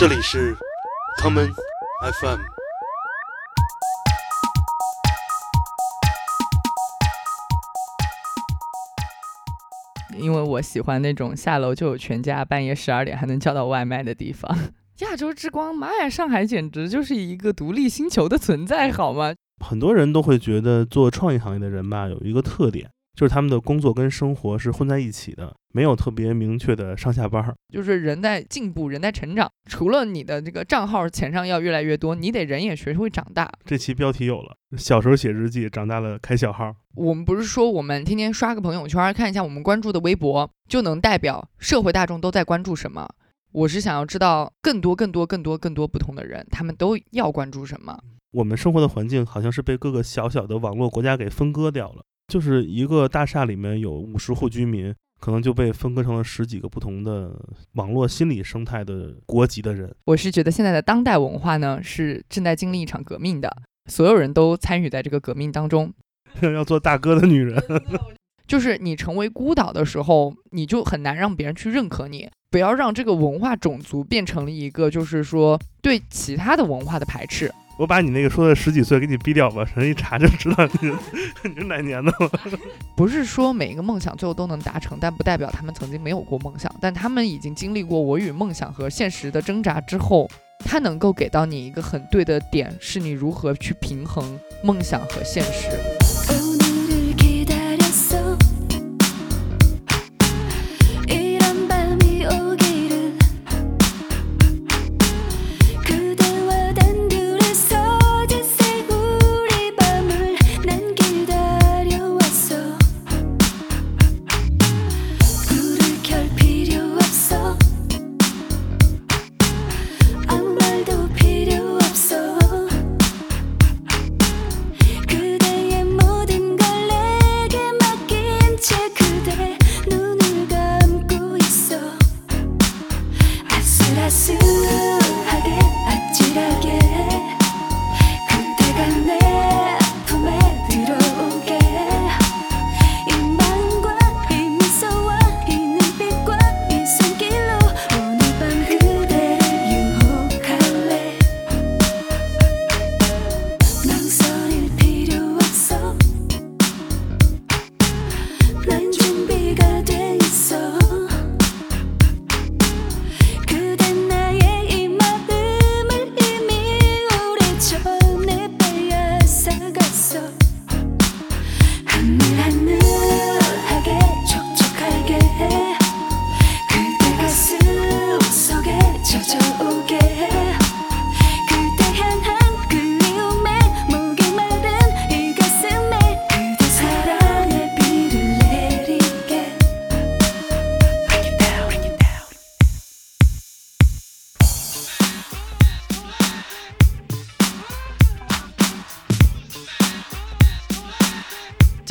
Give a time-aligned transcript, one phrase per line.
[0.00, 0.56] 这里是
[1.22, 1.52] common
[2.00, 2.40] FM。
[10.18, 14.50] 因为我喜欢那种下楼就有全家，半夜十二点还能叫到外卖的地方。
[15.00, 19.34] 亚洲之光，妈呀，上海简直就是一个独立星球的存在，好吗？
[19.62, 27.54] 很多人都会觉得做创意行业的人吧，有一个特点，就是他们的工作跟生活是混在一起的，没有特别明确的上下班儿。
[27.72, 29.50] 就是人在进步，人在成长。
[29.68, 33.52] 除了你的这个账号钱上要越来越多，你得人也学会长大。
[33.64, 36.74] 这期标题有了，小时候写日记，长大了开小号。
[36.94, 43.08] 我们不是说我们天天刷个朋友圈，看一下我们关注的微博，就能代表社会大众都在关注什么？
[43.52, 47.98] 我是想要知道更多、更多、更多、更多不同的人，他们都要关注什么？
[48.32, 57.34] 我们生活的环境好像是被各个小小的网络国家给分割掉了，就是一个大厦里面有五十户居民，可能就被分割成了十几个不同的
[57.72, 59.92] 网络心理生态的国籍的人。
[60.04, 63.50] 我是觉得现在的当代文化呢，是正在经历一场革命的，
[63.90, 65.92] 所有人都参与在这个革命当中。
[66.40, 67.60] 要做大哥的女人，
[68.46, 72.30] 就是你成为孤岛的时候，你就很难让别人去认可你。
[72.52, 77.52] 不要让这个文化种族变成了一个，就是说对其他的文化的排斥。
[77.80, 80.92] 我把你那个说的十几岁给你逼掉吧，人一查就知道你
[81.48, 82.30] 你是哪年的了。
[82.94, 86.70] 不是说每一个梦想最后都能达成，但不代表他们曾经没有过梦想。
[86.78, 90.28] 但他们已经经历过我与梦想和现实的挣扎之后，
[90.62, 95.99] 他能够给到你一个很对的点，是你如何去平衡梦想和现实。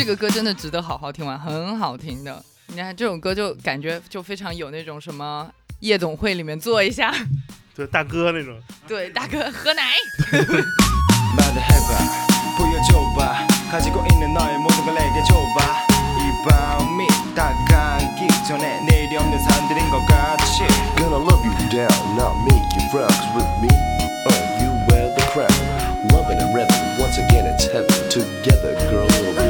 [0.09, 2.43] 这个歌真的值得好好听完很好听的。
[2.65, 5.47] 你看这首歌就感觉就非常有那种什么
[5.81, 7.13] 夜总会里面坐一下。
[7.77, 8.59] 对大哥那种。
[8.87, 9.93] 对大哥喝奶。
[26.29, 29.48] And rhythm, once again it's heaven together girls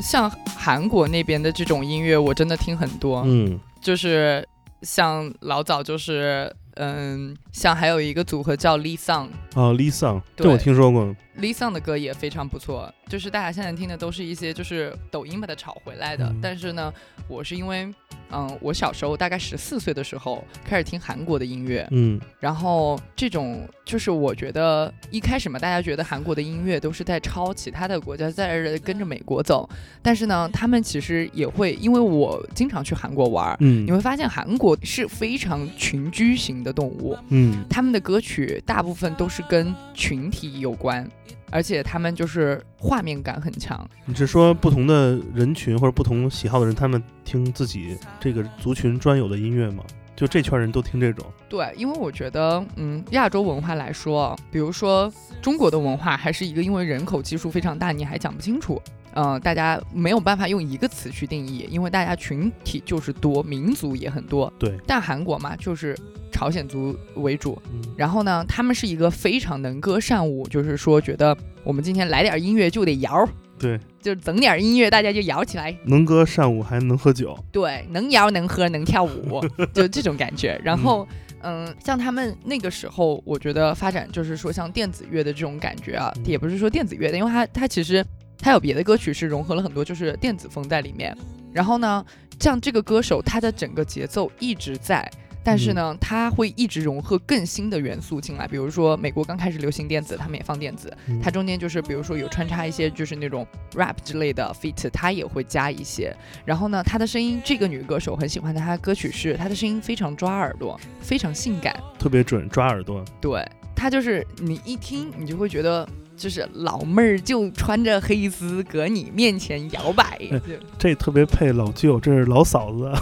[0.00, 3.58] 像韩国那边的这种音乐，我真的听很多，嗯。
[3.80, 4.46] 就是
[4.82, 9.28] 像老早就是嗯，像还有一个组合叫 Lee Sung。
[9.54, 11.14] 啊，Lisa，这对我听说过。
[11.38, 16.26] Lee Sung 的歌也非常不错，就是大家现在听的都是一些就是抖音把它炒回来的。
[16.26, 16.92] 嗯但是呢，
[17.28, 17.92] 我是因为，
[18.30, 29.68] 嗯，我小时候大概十四岁的时候开始听韩国的音乐，嗯然后这种就是我觉得一开始嘛，大家觉得韩国的音乐都是在抄其他的国家，在跟着美国走，
[30.00, 33.54] 但是呢，他们其实也会，因为我经常去韩国玩。
[33.60, 41.08] 嗯你会发现韩国是非常群居型的动物，嗯他们的歌曲大部分都是跟群体有关，
[41.50, 43.88] 而且他们就是画面感很强。
[44.04, 49.84] 你是说不同的人群或者不同喜好的人，他们听自己这个族群专有的音乐吗？
[50.16, 51.26] 就这圈人都听这种？
[51.48, 58.80] 对，因为我觉得，嗯，亚洲文化来说，比如说中国的文化，还是一个因为人口基数非常大，你还讲不清楚。
[59.12, 64.52] 呃，大家没有办法用一个词去定义，因为大家群体就是多，民族也很多。
[64.58, 65.96] 对，但韩国嘛，就是
[66.30, 71.34] 朝鲜族为主，嗯然后呢，他们是一个非常能歌善舞，就是说觉得
[71.64, 73.26] 我们今天来点音乐就得摇，
[73.58, 77.36] 对，就是整点音乐大家就摇起来，能歌善舞还能喝酒。
[77.50, 79.40] 对，能摇能喝能跳舞，
[79.72, 80.60] 就这种感觉。
[80.62, 81.06] 然后，
[81.42, 88.04] 嗯，像他们那个时候，我觉得发展就是说像电子乐的这种感觉啊，嗯也不是说电子乐的，因为它它其实
[88.38, 91.16] 它有别的歌曲是融合了很多就是电子风在里面。
[91.52, 92.04] 然后呢，
[92.38, 95.10] 像这个歌手他的整个节奏一直在。
[95.46, 103.46] 但是呢，它会一直融合更新的元素进来，比如说美国刚开始流行电子，他们也放电子，嗯它中间就是比如说有穿插一些就是那种
[103.76, 106.12] rap 之类的 feat，它也会加一些。
[106.44, 111.80] 然后呢，她的声音，这个女歌手很喜欢的，她的歌曲是她的声音非常抓耳朵，非常性感。
[111.96, 113.04] 特别准，抓耳朵。
[113.20, 120.18] 对，她就是你一听，你就会觉得就是老妹儿就穿着黑丝搁你面前摇摆。
[120.32, 120.40] 哎
[120.76, 122.92] 这特别配老舅，这是老嫂子。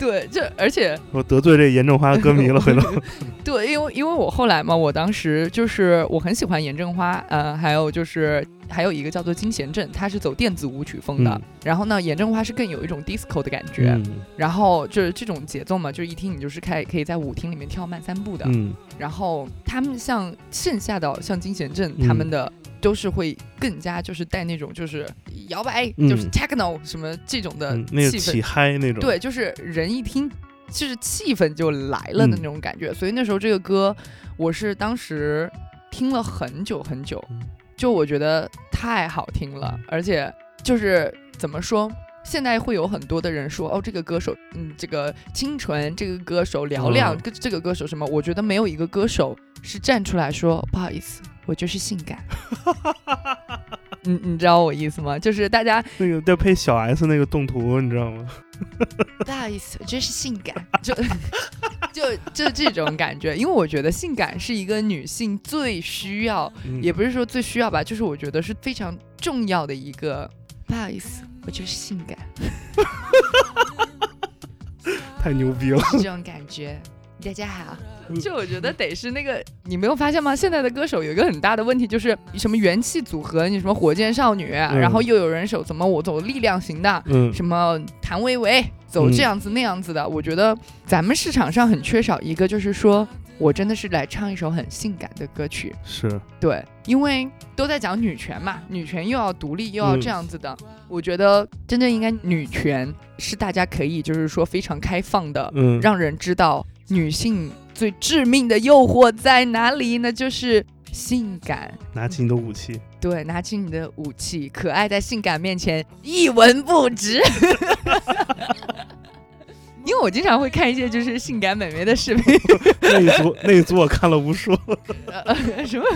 [0.00, 2.80] 对，就而且我得罪这严正花歌迷了，回头。
[3.44, 11.30] 对，因为因为我后来嘛，我当时就是我很喜欢严正花，呃，还有就是还有一个叫做金贤镇，他是走电子舞曲风的。
[11.30, 18.46] 嗯然后呢，严正花是更有一种 disco 的感觉，嗯然后就是这种节奏嘛，就是一听你就是开可以在舞厅里面跳慢三步的。
[18.48, 22.50] 嗯然后他们像线下的像金贤镇嗯他们的。
[22.82, 25.06] 都是会更加就是带那种就是
[25.48, 29.00] 摇摆，嗯就是 techno 什么这种的嗯，那个气氛，起嗨那种。
[29.00, 30.30] 对，就是人一听，
[30.72, 32.90] 就是气氛就来了的嗯那种感觉。
[32.94, 33.94] 所以那时候这个歌，
[34.38, 35.52] 我是当时
[35.90, 37.42] 听了很久很久嗯，
[37.80, 40.30] 就我觉得太好听了，而且
[40.62, 41.90] 就是怎么说？
[42.22, 48.04] 现在会有很多的人说，哦，这个歌手，嗯，这个清纯，这个歌手嘹亮，嗯跟、这个歌手什么？
[48.08, 52.22] 我觉得没有一个歌手是站出来说，不好意思，我就是性感。
[54.04, 55.18] 你你知道我意思吗？
[55.18, 58.26] 就是大家那个要配小 S 那个动图，你知道吗？
[59.24, 60.94] 不好意思，我就是性感，就
[61.92, 70.30] 就就这种感觉，因为我觉得性感是一个女性最需要，嗯也不是说最需要吧，就是我觉得是非常重要的一个。
[70.66, 72.16] 不好意思，我就是性感，
[75.18, 75.82] 太牛逼了。
[75.90, 76.80] 是这种感觉。
[77.22, 77.76] 大家好，
[78.20, 80.34] 就我觉得得是那个，你没有发现吗？
[80.34, 87.32] 现在的歌手有一个很大的问题，就是什么元气组合，你什么火箭少女，然后又有人手怎么我走力量型的，嗯。
[87.32, 93.06] 什么谭维维走嗯这样子那样子的，我觉得咱们市场上很缺少一个，就是说
[93.38, 100.54] 我真的是来唱一首很性感的歌曲，是，对，因为都在讲女权嘛，女权又要独立又要嗯这样子的，
[100.88, 107.50] 我觉得真正应该女权是大家可以就是说非常开放的，嗯，让人知道女性
[107.80, 111.72] 最致命的诱惑在哪里，那就是性感。
[111.94, 112.78] 拿起你的武器。
[113.00, 117.22] 对，拿起你的武器，可爱在性感面前一文不值。
[119.86, 122.38] 因为我经常会看一些就是性感美眉的视频，
[122.82, 124.52] 那一组 那一组我看了无数，
[125.08, 125.34] 呃
[125.66, 125.86] 什么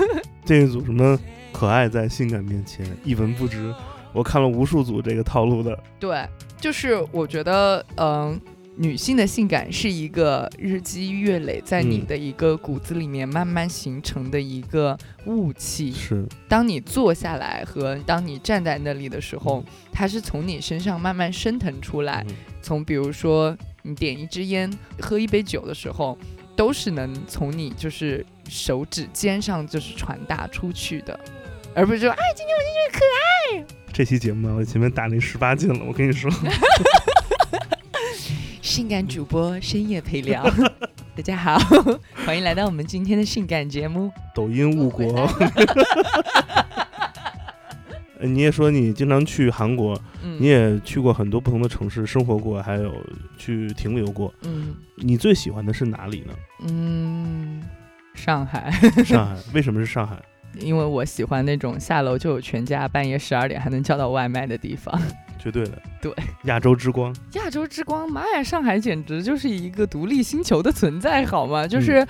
[0.42, 1.20] 这一组什么
[1.52, 3.74] 可爱在性感面前一文不值，
[4.14, 5.78] 我看了无数组这个套路的。
[6.00, 6.26] 对，
[6.58, 8.40] 就是我觉得，嗯、
[8.76, 15.92] 女性的性感是一个日积月累在你嗯的一个骨子里面慢慢形成的一个雾气。
[15.92, 22.24] 是，当你坐下来和当你站在那里的时候，嗯它是从你身上慢慢升腾出来。
[22.28, 26.18] 嗯从比如说你点一支烟、喝一杯酒的时候，
[26.56, 31.20] 都是能从你就是手指尖上就是传达出去的，
[31.74, 36.30] 而不是说哎，今天我今天可爱这期节目啊，我前面打那十八禁了，我跟你说。
[38.64, 40.42] 性感主播深夜陪聊。
[41.14, 41.58] 大家好，
[42.24, 44.10] 欢迎来到我们今天的性感节目。
[44.34, 45.04] 抖音误国，
[48.18, 52.90] 呃 你也说你经常去韩国，嗯，你也去过很多不同的城市生活过，还有
[53.36, 54.32] 去停留过。
[54.44, 56.32] 嗯你最喜欢的是哪里呢？
[56.66, 57.62] 嗯，
[58.14, 58.70] 上海，
[59.04, 60.16] 上海， 为什么是上海？
[60.58, 64.98] 因为我喜欢那种下楼就有全家，半夜十二点还能叫到外卖的地方。
[65.44, 66.10] 绝对的，对，
[66.44, 67.14] 亚洲之光。
[67.34, 71.68] 亚洲之光，妈呀，上海简直就是一个独立星球的存在，好吗？
[71.68, 72.00] 就是，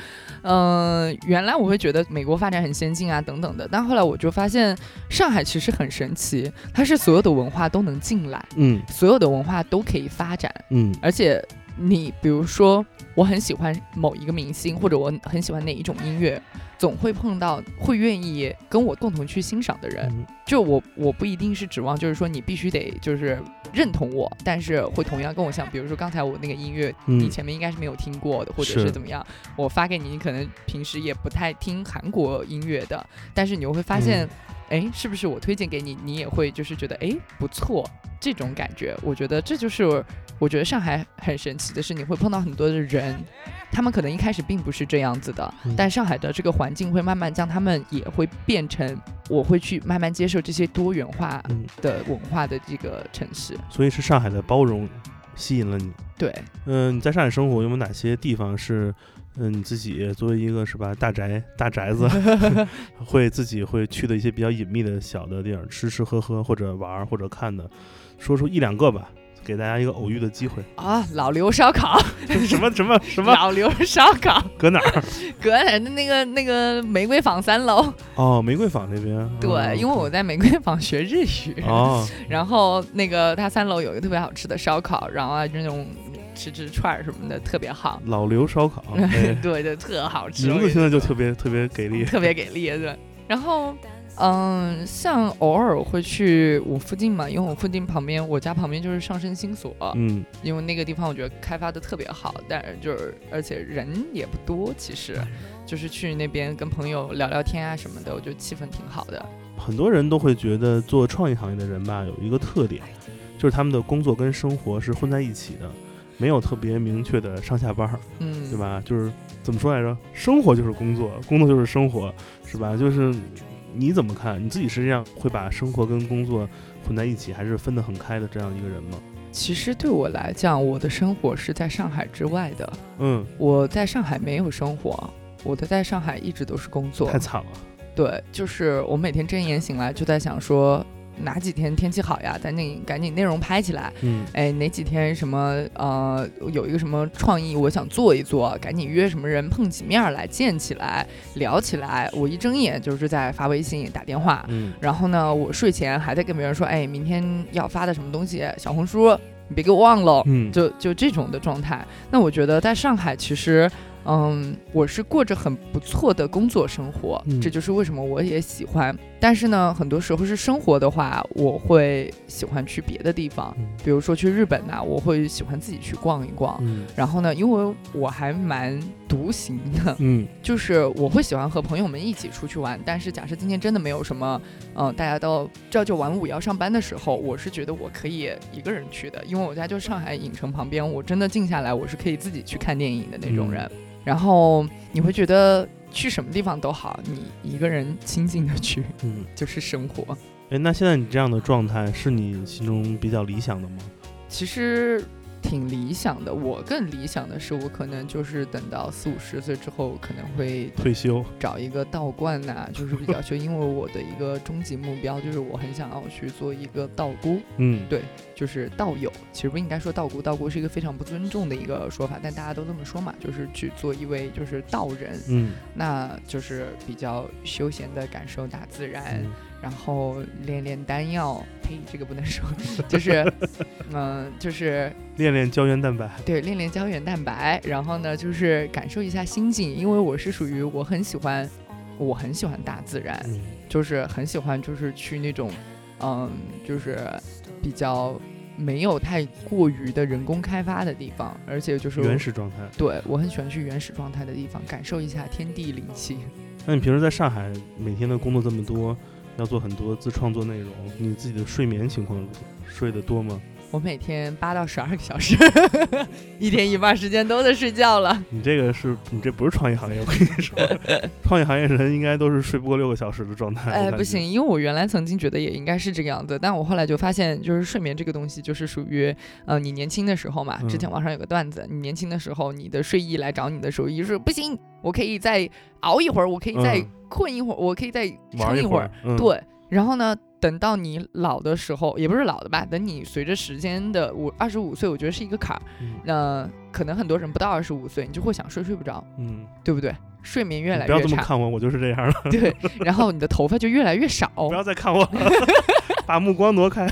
[0.43, 4.77] 嗯、呃原来我会觉得美国发展很先进啊，等等的，但后来我就发现
[5.11, 11.45] 上海其实很神奇，它是所有的文化都能进来，嗯所有的文化都可以发展，嗯而且
[11.77, 16.41] 你比如说，我很喜欢某一个明星，或者我很喜欢哪一种音乐，
[16.79, 20.09] 总会碰到会愿意跟我共同去欣赏的人。
[20.11, 20.27] 嗯。
[20.47, 28.91] 就我我不一定是指望，就是说你必须得就是认同我，但是会同样跟我像，比如说刚才我那个音乐，你嗯前面应该是没有听过的，或者是是。
[28.91, 29.27] 怎么样，
[29.57, 34.03] 我发给你，你可能平时也不太听韩国音乐的，但是你又会发嗯。
[34.03, 34.29] 现，
[34.75, 37.89] 哎、是不是我推荐给你，你也会就是觉得哎不错
[38.19, 38.93] 这种感觉？
[39.05, 40.05] 我觉得这就是
[40.41, 43.15] 我觉得上海很神奇的是，你会碰到很多的人。
[43.71, 53.57] 他们可能一开始并不是这样子的，嗯但上海的这个环境会慢慢将他们也会变成，我会去慢慢接受这些多元化嗯，的文化的这个城市。
[53.71, 54.89] 所以是上海的包容
[55.37, 55.93] 吸引了你。
[56.19, 56.35] 对，
[56.67, 58.95] 嗯，你在上海生活有没有哪些地方是，
[59.37, 62.09] 嗯，你自己作为一个是吧大宅大宅子，
[63.05, 67.69] 会自己会去的一些比较隐秘的小的地儿，吃吃喝喝或者玩儿或者看的，
[68.19, 69.09] 说出一两个吧，
[69.45, 70.63] 给大家一个偶遇的机会。
[70.77, 71.99] 啊，老刘烧烤，
[72.47, 73.35] 什么什么什么？
[73.35, 75.03] 老刘烧烤，搁哪儿？
[75.43, 77.93] 隔的那个那个玫瑰坊三楼。
[78.15, 79.29] 哦，玫瑰坊那边。
[79.41, 85.87] 对，哦因为我在玫瑰坊学日语，哦， 然后那个它三楼有一个特别好吃的烧烤，然后啊那种
[86.35, 90.47] 吃吃串儿什么的特别好，老刘烧烤， 哎对对，特好吃。
[90.47, 92.05] 名字我跟你说听着就特别特别给力。
[92.05, 92.97] 特别给力， 对。
[93.27, 93.75] 然后，
[94.19, 105.17] 嗯，像偶尔会去我附近嘛，因为我附近旁边，我家旁边就是上升星所，嗯因为那个地方我觉得开发的特别好，但是就是而且人也不多，其实
[105.65, 109.25] 就是去那边跟朋友聊聊天啊什么的，我觉得气氛挺好的。
[109.57, 112.83] 很多人都会觉得做创意行业的人吧，有一个特点，
[113.39, 115.71] 就是他们的工作跟生活是混在一起的，
[116.17, 118.59] 没有特别明确的上下班儿，嗯，对？
[118.59, 118.83] 吧？
[118.85, 119.11] 就是
[119.43, 119.97] 怎么说来着？
[120.13, 122.13] 生活就是工作，工作就是生活，
[122.47, 122.77] 是吧？
[122.77, 123.15] 就是
[123.73, 124.43] 你怎么看？
[124.43, 126.49] 你自己实际上会把生活跟工作
[126.87, 128.99] 混在一起，还是分得很开的这样一个人吗？
[129.33, 135.11] 其实对我来讲，我的生活是在上海之外的，嗯，我在上海没有生活，
[135.43, 137.11] 我的在上海一直都是工作。
[137.11, 137.51] 太惨了。
[137.97, 140.85] 对，就是我每天睁眼醒来就在想说，
[141.23, 143.93] 哪几天天气好呀，赶紧赶紧内容拍起来。
[144.03, 152.11] 嗯哎，哪几天什么呃有一个什么创意，我想做一做，赶紧约什么人碰起面来见起来聊起来。
[152.13, 159.17] 我一睁眼就是在发微信打电话，嗯然后呢，我睡前还在跟别人说，哎，明天要发的什么东西，小红书
[159.49, 160.23] 你别给我忘了。
[160.27, 161.87] 嗯，就就这种的状态。
[162.11, 163.71] 那我觉得在上海，其实，
[164.05, 168.97] 嗯，我是过着很不错的工作生活，嗯这就是为什么我也喜欢。
[169.21, 176.59] 但是呢，很多时候是生活的话，我会喜欢去别的地方，嗯比如说去日本呐、我会喜欢自己去逛一逛。
[176.63, 178.79] 嗯然后呢，因为我还蛮
[179.09, 182.79] 独行的，嗯就是我会喜欢和朋友们一起出去玩。
[182.85, 184.41] 但是假设今天真的没有什么，
[184.75, 193.71] 嗯、大家都朝九晚五要上班的时候，我是觉得我可以一个人去的，因为我家就上海影城旁边，我真的静下来，我是可以自己去看电影的那种人。
[194.05, 199.25] 然后你会觉得去什么地方都好，你一个人清静的去嗯。
[199.35, 200.15] 就是生活。
[200.51, 203.79] 哎，那现在你这样的状态是你心中比较理想的吗？
[204.29, 205.03] 其实
[205.45, 211.23] 挺理想的，我更理想的是，我可能就是等到四五十岁之后，可能会退休。
[211.39, 218.03] 找一个道观呐、就是比较 就因为我的一个终极目标就是我很想要去做一个道姑，嗯，对
[218.35, 225.53] 就是道友，其实不应该说道姑，道姑是一个非常不尊重的一个说法，但大家都这么说嘛，就是去做一位就是道人，嗯。
[225.75, 229.31] 那就是比较休闲的感受大自然，嗯
[229.65, 232.45] 然后练练丹药，呸，这个不能说，
[232.87, 233.25] 就是，
[233.95, 236.07] 嗯、就是练练胶原蛋白。
[236.23, 241.49] 对，练练胶原蛋白，然后呢，就是感受一下心境，因为我是属于我很喜欢，
[241.97, 243.41] 我很喜欢大自然，嗯
[243.71, 245.51] 就是很喜欢，就是去那种，
[246.01, 246.31] 嗯，
[246.63, 246.99] 就是
[247.63, 248.21] 比较
[248.59, 252.57] 没有太过于的人工开发的地方，而且就是原始状态。
[252.77, 256.19] 对我很喜欢去原始状态的地方，感受一下天地灵气。
[256.67, 258.95] 那你平时在上海每天的工作这么多，
[259.37, 262.33] 要做很多自创作内容，你自己的睡眠情况如何
[262.69, 263.41] 睡得多吗？
[263.75, 265.37] 我每天八到十二个小时，
[266.39, 268.25] 一天一半时间都在睡觉了。
[268.31, 270.57] 你这个是你这不是创业行业，我跟你说，
[271.25, 273.73] 创业行业人应该都是睡不过六个小时的状态。
[273.73, 279.13] 我哎，不行，，因为我原来曾经觉得也应该是这个样子，但我后来就发现，就是睡眠这个东西，就是属于，
[279.45, 285.51] 呃，你年轻的时候嘛，之前嗯网上有个段子，你年轻的时候，你的睡意来找你的时候，就是不行，我可以再
[285.81, 288.03] 熬一会儿，我可以再嗯困一会儿，我可以再
[288.39, 295.63] 玩撑一会儿一儿，，嗯，对，然后呢，等到你老的时候，也不是老的吧，等你随着时间的五二十五岁，我觉得是一个坎儿。
[295.81, 299.95] 嗯那可能很多人不到二十五岁，你就会想睡睡不着，嗯，对不对？
[300.23, 304.31] 睡眠越你不要来越差，这么看我，我就是这样了，对，然后你的头发就越来越少。
[304.37, 305.31] 不要再看我了，
[306.05, 306.87] 把目光挪开。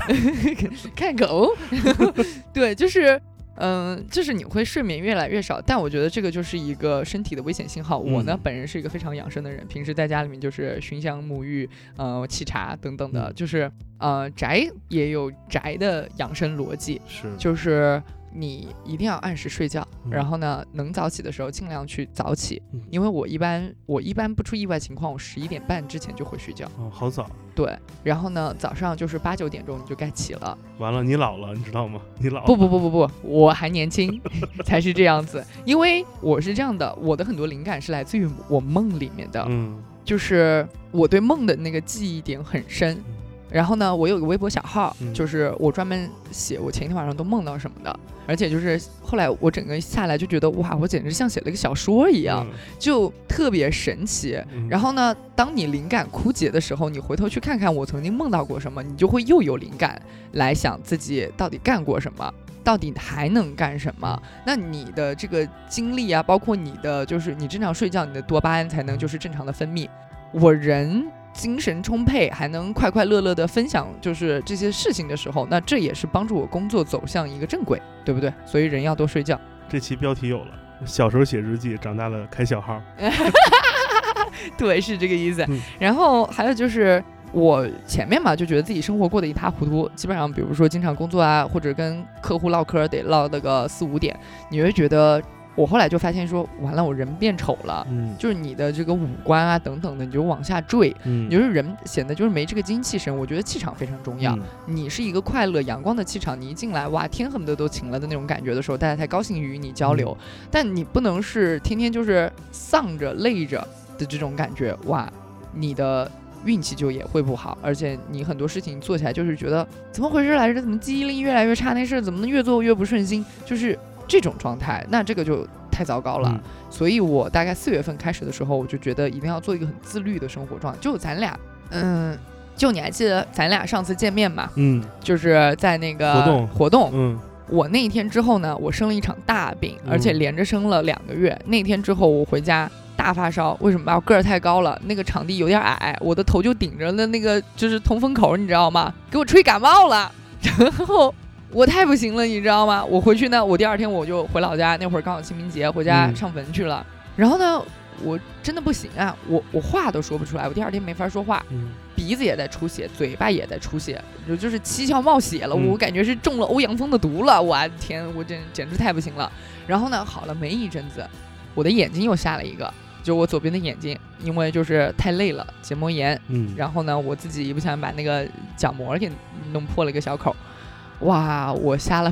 [0.95, 1.55] 看狗，
[2.51, 3.21] 对，就是。
[3.55, 7.97] 嗯，就是你会睡眠越来越少，但我觉得这个就是一个身体的危险信号。
[7.97, 13.33] 我呢嗯，本人是一个非常养生的人，平时在家里面就是熏香沐浴，呃，沏茶等等的，嗯。
[13.35, 18.01] 就是呃，宅也有宅的养生逻辑，是，就是
[18.35, 27.29] 你一定要按时睡觉，嗯然后呢，能早起的时候尽量去早起，嗯因为我一般我一般不出意外情况，我十一点半之前就会睡觉，哦，好早。
[27.55, 30.57] 对，然后呢，早上就是八九点钟你就该起了。
[30.79, 32.01] 完了，你老了，你知道吗？
[32.19, 34.19] 你老了不不不不不，我还年轻，
[34.65, 35.45] 才是这样子。
[35.63, 42.97] 因为我是这样的，我的很多灵感是来自于我梦里面的，嗯就是我对梦的那个记忆点很深。
[43.53, 52.43] 然后呢，我有个微博小号，嗯就是我专门写我前一天晚上都梦到什么的，而且就是后来我整个下来就觉得哇，我简直像写了一个小说一样，
[52.79, 54.41] 就特别神奇。
[54.53, 62.33] 嗯然后呢，当你灵感枯竭的时候，你回头去看看我曾经梦到过什么，你就会又有灵感来想自己到底干过什么，
[62.63, 64.19] 到底还能干什么。
[64.47, 69.87] 那你的这个精力啊，包括你的就是你正常睡觉，你的多巴胺才能就是正常的分泌。
[70.31, 78.31] 我人精神充沛，还能快快乐乐的分享就是这些事情的时候，那这也是帮助我工作走向一个正轨，对不对？
[78.45, 79.39] 所以人要多睡觉。
[79.67, 80.51] 这期标题有了，
[80.85, 82.81] 小时候写日记，长大了开小号。
[84.57, 85.43] 对，是这个意思。
[85.49, 87.03] 嗯然后还有就是。
[87.35, 94.15] 我前面嘛就觉得自己生活过得一塌糊涂，基本上比如说经常工作啊，或者跟客户唠嗑得唠那个四五点，
[94.51, 95.19] 你会觉得
[95.55, 103.15] 我后来就发现说，完了我人变丑了，嗯就是你的这个五官啊等等的，你就往下坠，嗯你就是人显得就是没这个精气神。
[103.15, 110.17] 我觉得气场非常重要，嗯你是一个快乐阳光的气场，你一进来哇天恨不得都晴了的那种感觉的时候，大家才高兴与你交流。
[110.49, 113.59] 但你不能是天天就是丧着累着
[113.97, 115.11] 的这种感觉，哇，
[115.53, 116.09] 你的
[116.45, 120.59] 运气就也会不好，而且你很多事情做起来就是觉得怎么回事来着？
[120.59, 121.73] 怎么记忆力越来越差？
[121.73, 123.23] 那事儿怎么能越做越不顺心？
[123.45, 126.29] 就是这种状态，那这个就太糟糕了。
[126.29, 126.39] 嗯
[126.73, 130.79] 所以我大概四月份开始的时候，我就觉得一定要做一个很自律的生活状态。
[130.81, 131.39] 就咱俩，
[131.69, 132.17] 嗯，
[132.55, 134.49] 就你还记得咱俩上次见面吗？
[134.55, 141.39] 嗯就是在那个活动活动，嗯我那一天之后呢，我生了一场大病，嗯而且连着生了两个月。
[141.45, 143.95] 那天之后我回家大发烧，为什么吧？
[143.95, 148.91] 我个儿太高了，那个场地有点矮，我的头就顶着那那个就是通风口，你知道吗？
[149.11, 150.11] 给我吹感冒了，
[150.41, 151.13] 然后。
[151.53, 152.83] 我太不行了，你知道吗？
[152.83, 156.85] 我回去呢，我第二天我就回老家，那会儿刚好清明节，回家嗯上坟去了。
[157.15, 157.61] 然后呢，
[158.01, 161.45] 我真的不行啊，我我话都说不出来，我第二天没法说话。
[161.51, 165.55] 嗯鼻子也在出血，嘴巴也在出血，就就是七窍冒血了。
[165.55, 169.31] 嗯我感觉是中了欧阳锋的毒了，我的天，我简简直太不行了。
[169.67, 171.07] 然后呢，好了没一阵子，
[171.53, 176.19] 我的眼睛又下了一个，就我左边的眼睛，因为就是太累了，结膜炎。
[176.29, 179.09] 嗯，然后呢，我自己一不小心把那个角膜给
[179.51, 180.35] 弄破了一个小口，
[181.03, 182.11] 哇，我瞎了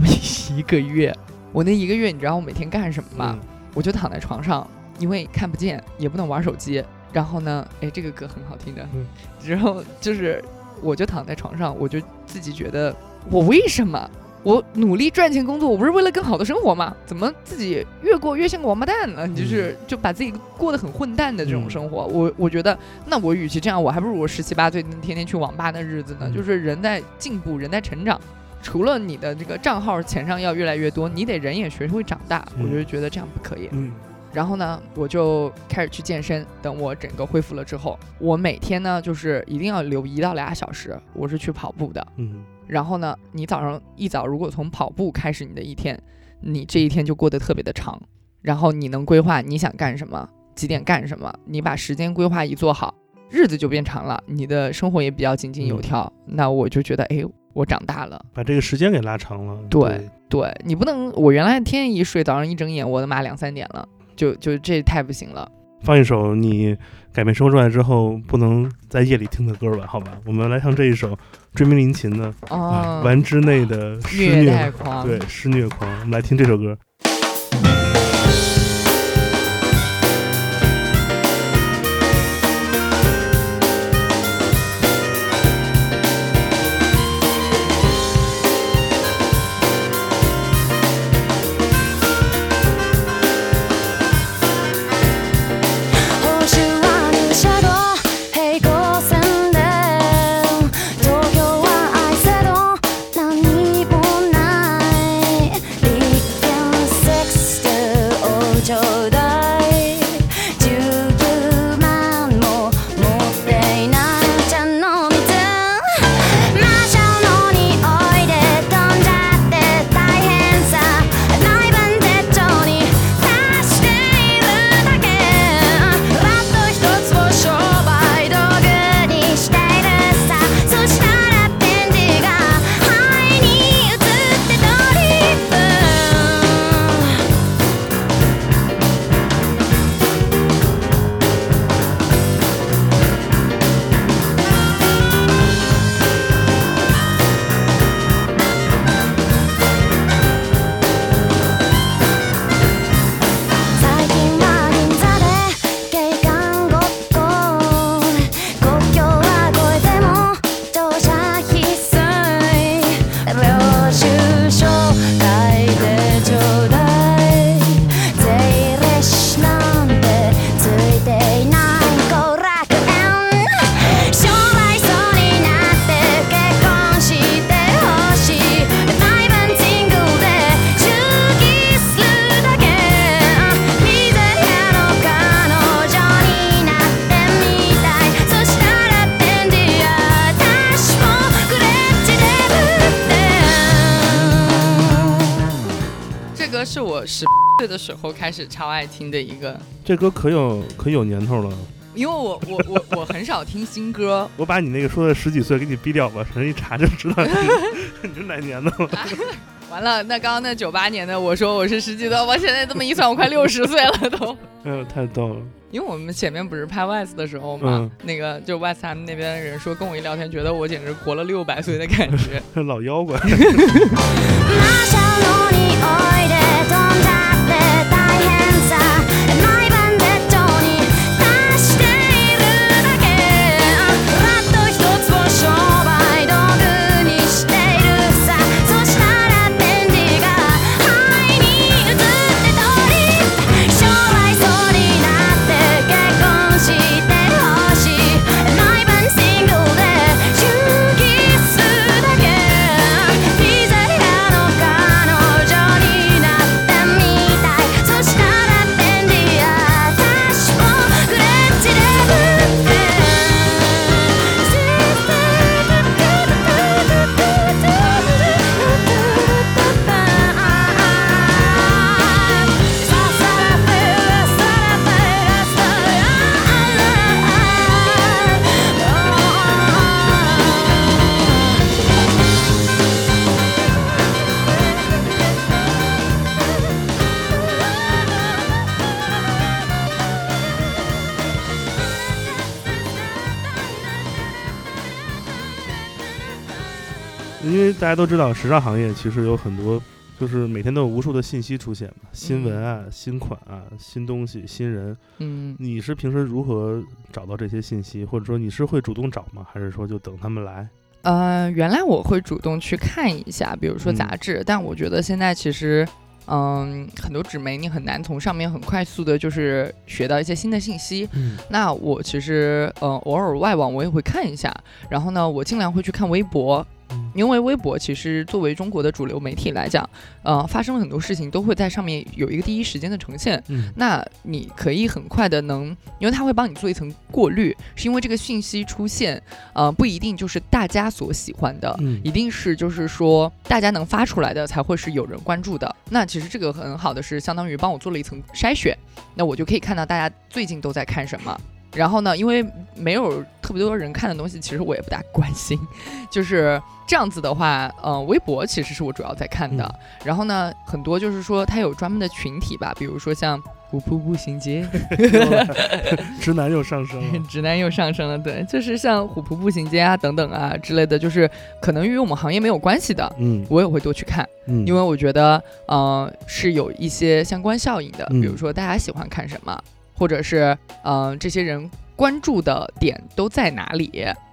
[0.55, 1.15] 一个月。
[1.51, 3.37] 我那一个月，你知道我每天干什么吗？
[3.39, 4.67] 嗯我就躺在床上，
[4.99, 6.83] 因为看不见，也不能玩手机。
[7.13, 8.85] 然后呢，哎，这个歌很好听的。
[8.93, 9.05] 嗯
[9.45, 10.43] 然后就是，
[10.81, 12.93] 我就躺在床上，我就自己觉得，
[13.29, 14.09] 我为什么
[14.43, 16.93] 我努力赚钱工作，我不是为了更好的生活吗？
[17.05, 19.25] 怎么自己越过越像个王八蛋呢？
[19.29, 22.05] 就是就把自己过得很混蛋的这种嗯生活。
[22.07, 26.23] 我我觉得，那我与其这样，我还不如我十七八岁天天去网吧的日子呢。
[26.23, 28.19] 嗯就是人在进步，人在成长。
[28.61, 32.47] 除了你的这个账号钱上要越来越多，你得人也学会长大。
[32.55, 33.69] 嗯我就觉得这样不可以。
[33.71, 33.91] 嗯
[34.33, 36.45] 然后呢，我就开始去健身。
[36.61, 42.07] 等我整个恢复了之后，我每天呢就是一定要留一到俩小时，我是去跑步的。
[42.15, 46.01] 嗯然后呢，你早上一早如果从跑步开始你的一天，
[46.39, 48.01] 你这一天就过得特别的长。
[48.41, 52.95] 然后你能规划你想干什么，几点干什么，你把时间规划一做好，
[53.29, 56.11] 日子就变长了，你的生活也比较井井有条。
[56.25, 57.21] 那我就觉得，哎，
[57.53, 58.23] 我长大了。
[58.33, 59.57] 把这个时间给拉长了。
[59.69, 65.49] 对对你不能，我原来天天一睡，早上一睁眼，我的妈两三点了，就就这太不行了。
[65.83, 66.77] 放一首你
[67.11, 69.85] 改变生活状态之后不能在夜里听的歌吧？
[69.87, 71.17] 好吧，我们来唱这一首
[71.55, 76.77] 追名林琴的啊哦，丸之内的施虐虐待狂，对，施虐狂，我们来听这首歌。
[197.61, 201.55] 岁的时候开始超爱听的一个，这歌可有可有年头了，
[201.93, 207.31] 因为我我我我很少听新歌， 我把你那个说的十几岁给你逼掉吧，人一查就知道你
[208.09, 208.89] 你是哪年的了。
[209.69, 214.35] 完了，那刚刚那九八年的，我说我是十几的，我现在这么一算，我快六十岁了都。
[214.63, 215.35] 哎呦，太逗了！
[215.69, 222.41] 因为我们前面不是拍 West 的时候嘛，嗯那个就 West 他们那边的人说，跟我一聊天，觉得我简直活了六百岁的感觉。
[222.63, 223.19] 老妖怪。
[297.91, 299.81] 家都知道，时尚行业其实有很多，
[300.17, 304.95] 就是每天都有无数的信息出现嘛，新闻啊、新款啊、新东西、新人。
[305.17, 309.45] 嗯，你是平时如何找到这些信息，或者说你是会主动找吗？
[309.51, 310.65] 还是说就等他们来？
[311.01, 315.85] 呃，原来我会主动去看一下，比如说嗯杂志，但我觉得现在其实。
[316.27, 321.09] 嗯，很多纸媒你很难从上面很快速的，就是学到一些新的信息。
[321.13, 324.53] 嗯那我其实呃偶尔外网我也会看一下，
[324.87, 326.65] 然后呢，我尽量会去看微博，嗯
[327.13, 329.87] 因为微博其实作为中国的主流媒体来讲，
[330.23, 333.41] 呃，发生了很多事情都会在上面有一个第一时间的呈现。
[333.47, 339.21] 嗯那你可以很快的能，因为它会帮你做一层过滤，是因为这个信息出现，
[339.53, 345.75] 呃，不一定就是大家所喜欢的，嗯一定是就是说大家能发出来的才会是有人关注的。
[345.89, 348.77] 那其实这个很好的是相当于帮我做了一层筛选，
[349.15, 351.39] 那我就可以看到大家最近都在看什么。
[351.73, 352.45] 然后呢，因为
[352.75, 355.59] 没有特别多人看的东西，其实我也不大关心。
[356.09, 359.75] 就是这样子的话，呃，微博其实是我主要在看的。
[360.05, 363.37] 然后呢，很多就是说它有专门的群体吧，比如说像
[363.67, 364.65] 虎扑步行街，
[366.21, 367.25] 直男又上升了。
[367.29, 368.17] 直男又上升了。
[368.17, 371.29] 对，就是像虎扑步行街啊等等啊之类的，就是
[371.61, 378.07] 可能与我们行业没有关系的，嗯我也会多去看，嗯，因为我觉得，呃，是有一些相关效应的。
[378.11, 379.61] 嗯比如说大家喜欢看什么，
[379.93, 381.69] 或者是，嗯、这些人
[382.01, 383.91] 关注的点都在哪里，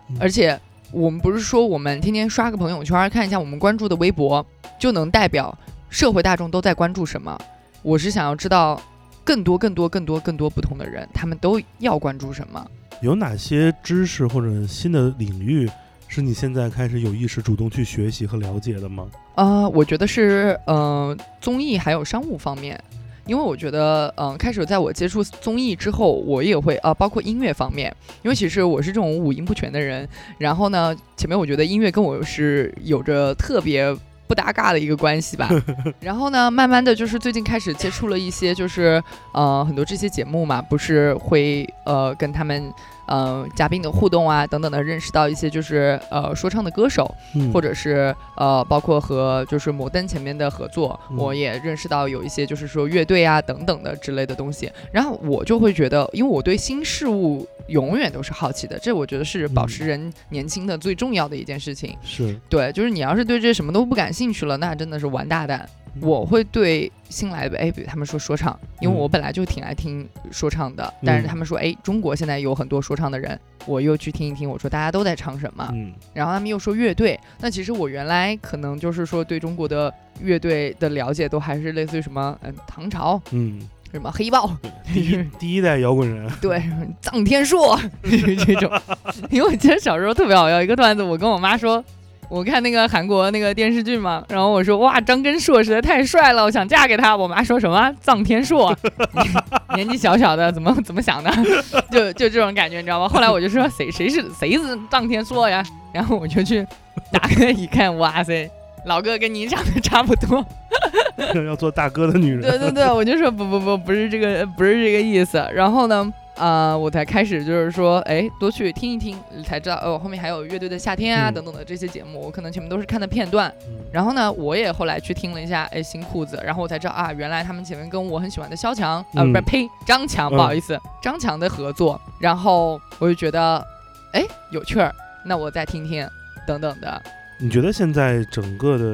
[0.09, 0.59] 嗯而且。
[0.91, 4.43] 我们不是说我们天天刷个朋友圈，看一下我们关注的微博，
[4.79, 5.55] 就能代表
[5.91, 7.39] 社会大众都在关注什么。
[7.83, 8.81] 我是想要知道
[9.23, 12.67] 更多、更多、更多、更多不同的人，他们都要关注什么。
[13.03, 15.69] 有哪些知识或者新的领域
[16.07, 19.07] 是你现在开始有意识主动去学习和了解的吗？
[19.35, 22.83] 呃，我觉得是呃综艺还有商务方面，
[23.29, 33.97] 因为我觉得嗯、呃开始在我接触综艺之后，我也会呃包括音乐方面，因为其实我是这种五音不全的人，然后呢，前面我觉得音乐跟我是有着特别。
[34.27, 35.49] 不搭嘎的一个关系吧，
[36.01, 42.71] 然后呢，慢慢的就是最近开始接触了一些，就是呃很多这些节目嘛，不是会呃跟他们
[43.09, 61.97] 呃嘉宾的互动啊等等的，认识到一些就是呃说唱的歌手，嗯，或者是呃，包括和就是摩登前面的合作，嗯我也认识到有一些就是说乐队啊等等的之类的东西，然后我就会觉得，因为我对新事物永远都是好奇的，这我觉得是保持人年轻的最重要的一件事情。
[62.05, 65.69] 是对，就是你要是对这什么都不感兴趣了，那真的是完大蛋。
[66.01, 83.61] 嗯我会对新来的，哎，比如他们说说唱，因为嗯我本来就挺爱听说唱的，但是嗯他们说，哎，中国现在有很多说唱的人，我又去听一听，我说大家都在唱什么，嗯然后他们又说乐队，那其实我原来可能就是说对中国的乐队的了解都还是类似于什么，嗯，唐朝，嗯，
[83.93, 84.55] 什么黑豹，
[84.93, 86.63] 第一 第一代摇滚人，对，
[87.03, 88.71] 臧天朔 这种。
[89.31, 91.83] 因为我记得小时候特别好笑，一个段子，我跟我妈说。
[92.29, 97.17] 我看那个韩国那个电视剧嘛，然后我说哇，张根硕实在太帅了，我想嫁给他。
[97.17, 98.77] 我妈说什么臧天朔，
[99.75, 101.31] 年纪小小的怎么怎么想的，
[101.91, 103.09] 就就这种感觉，你知道吗？
[103.09, 105.65] 后来我就说谁谁是谁是臧天朔呀？
[105.93, 106.67] 然后我就去
[107.11, 108.51] 打开一看，哇塞，
[108.85, 110.45] 老哥跟你长得差不多。
[111.47, 112.43] 要做大哥的女人。
[112.43, 115.45] 对对对，我就说不不不，不是这个，不是这个意思。
[115.53, 123.53] 然后呢，啊、我才开始就是说，哎，多去听一听，才知道哦，后面还有乐队的夏天啊、嗯等等的这些节目，我可能前面都是看的片段。
[123.69, 133.65] 嗯然后呢，我也后来去听了一下，哎，新裤子，然后我才知道啊，原来他们前面跟我很喜欢的肖强，啊，嗯不是呸，张强，不好意思，张强的合作，然后我就觉得，
[134.13, 136.09] 哎，有趣儿，那我再听听，
[136.47, 137.03] 等等的。
[137.41, 138.85] 你觉得现在整个的，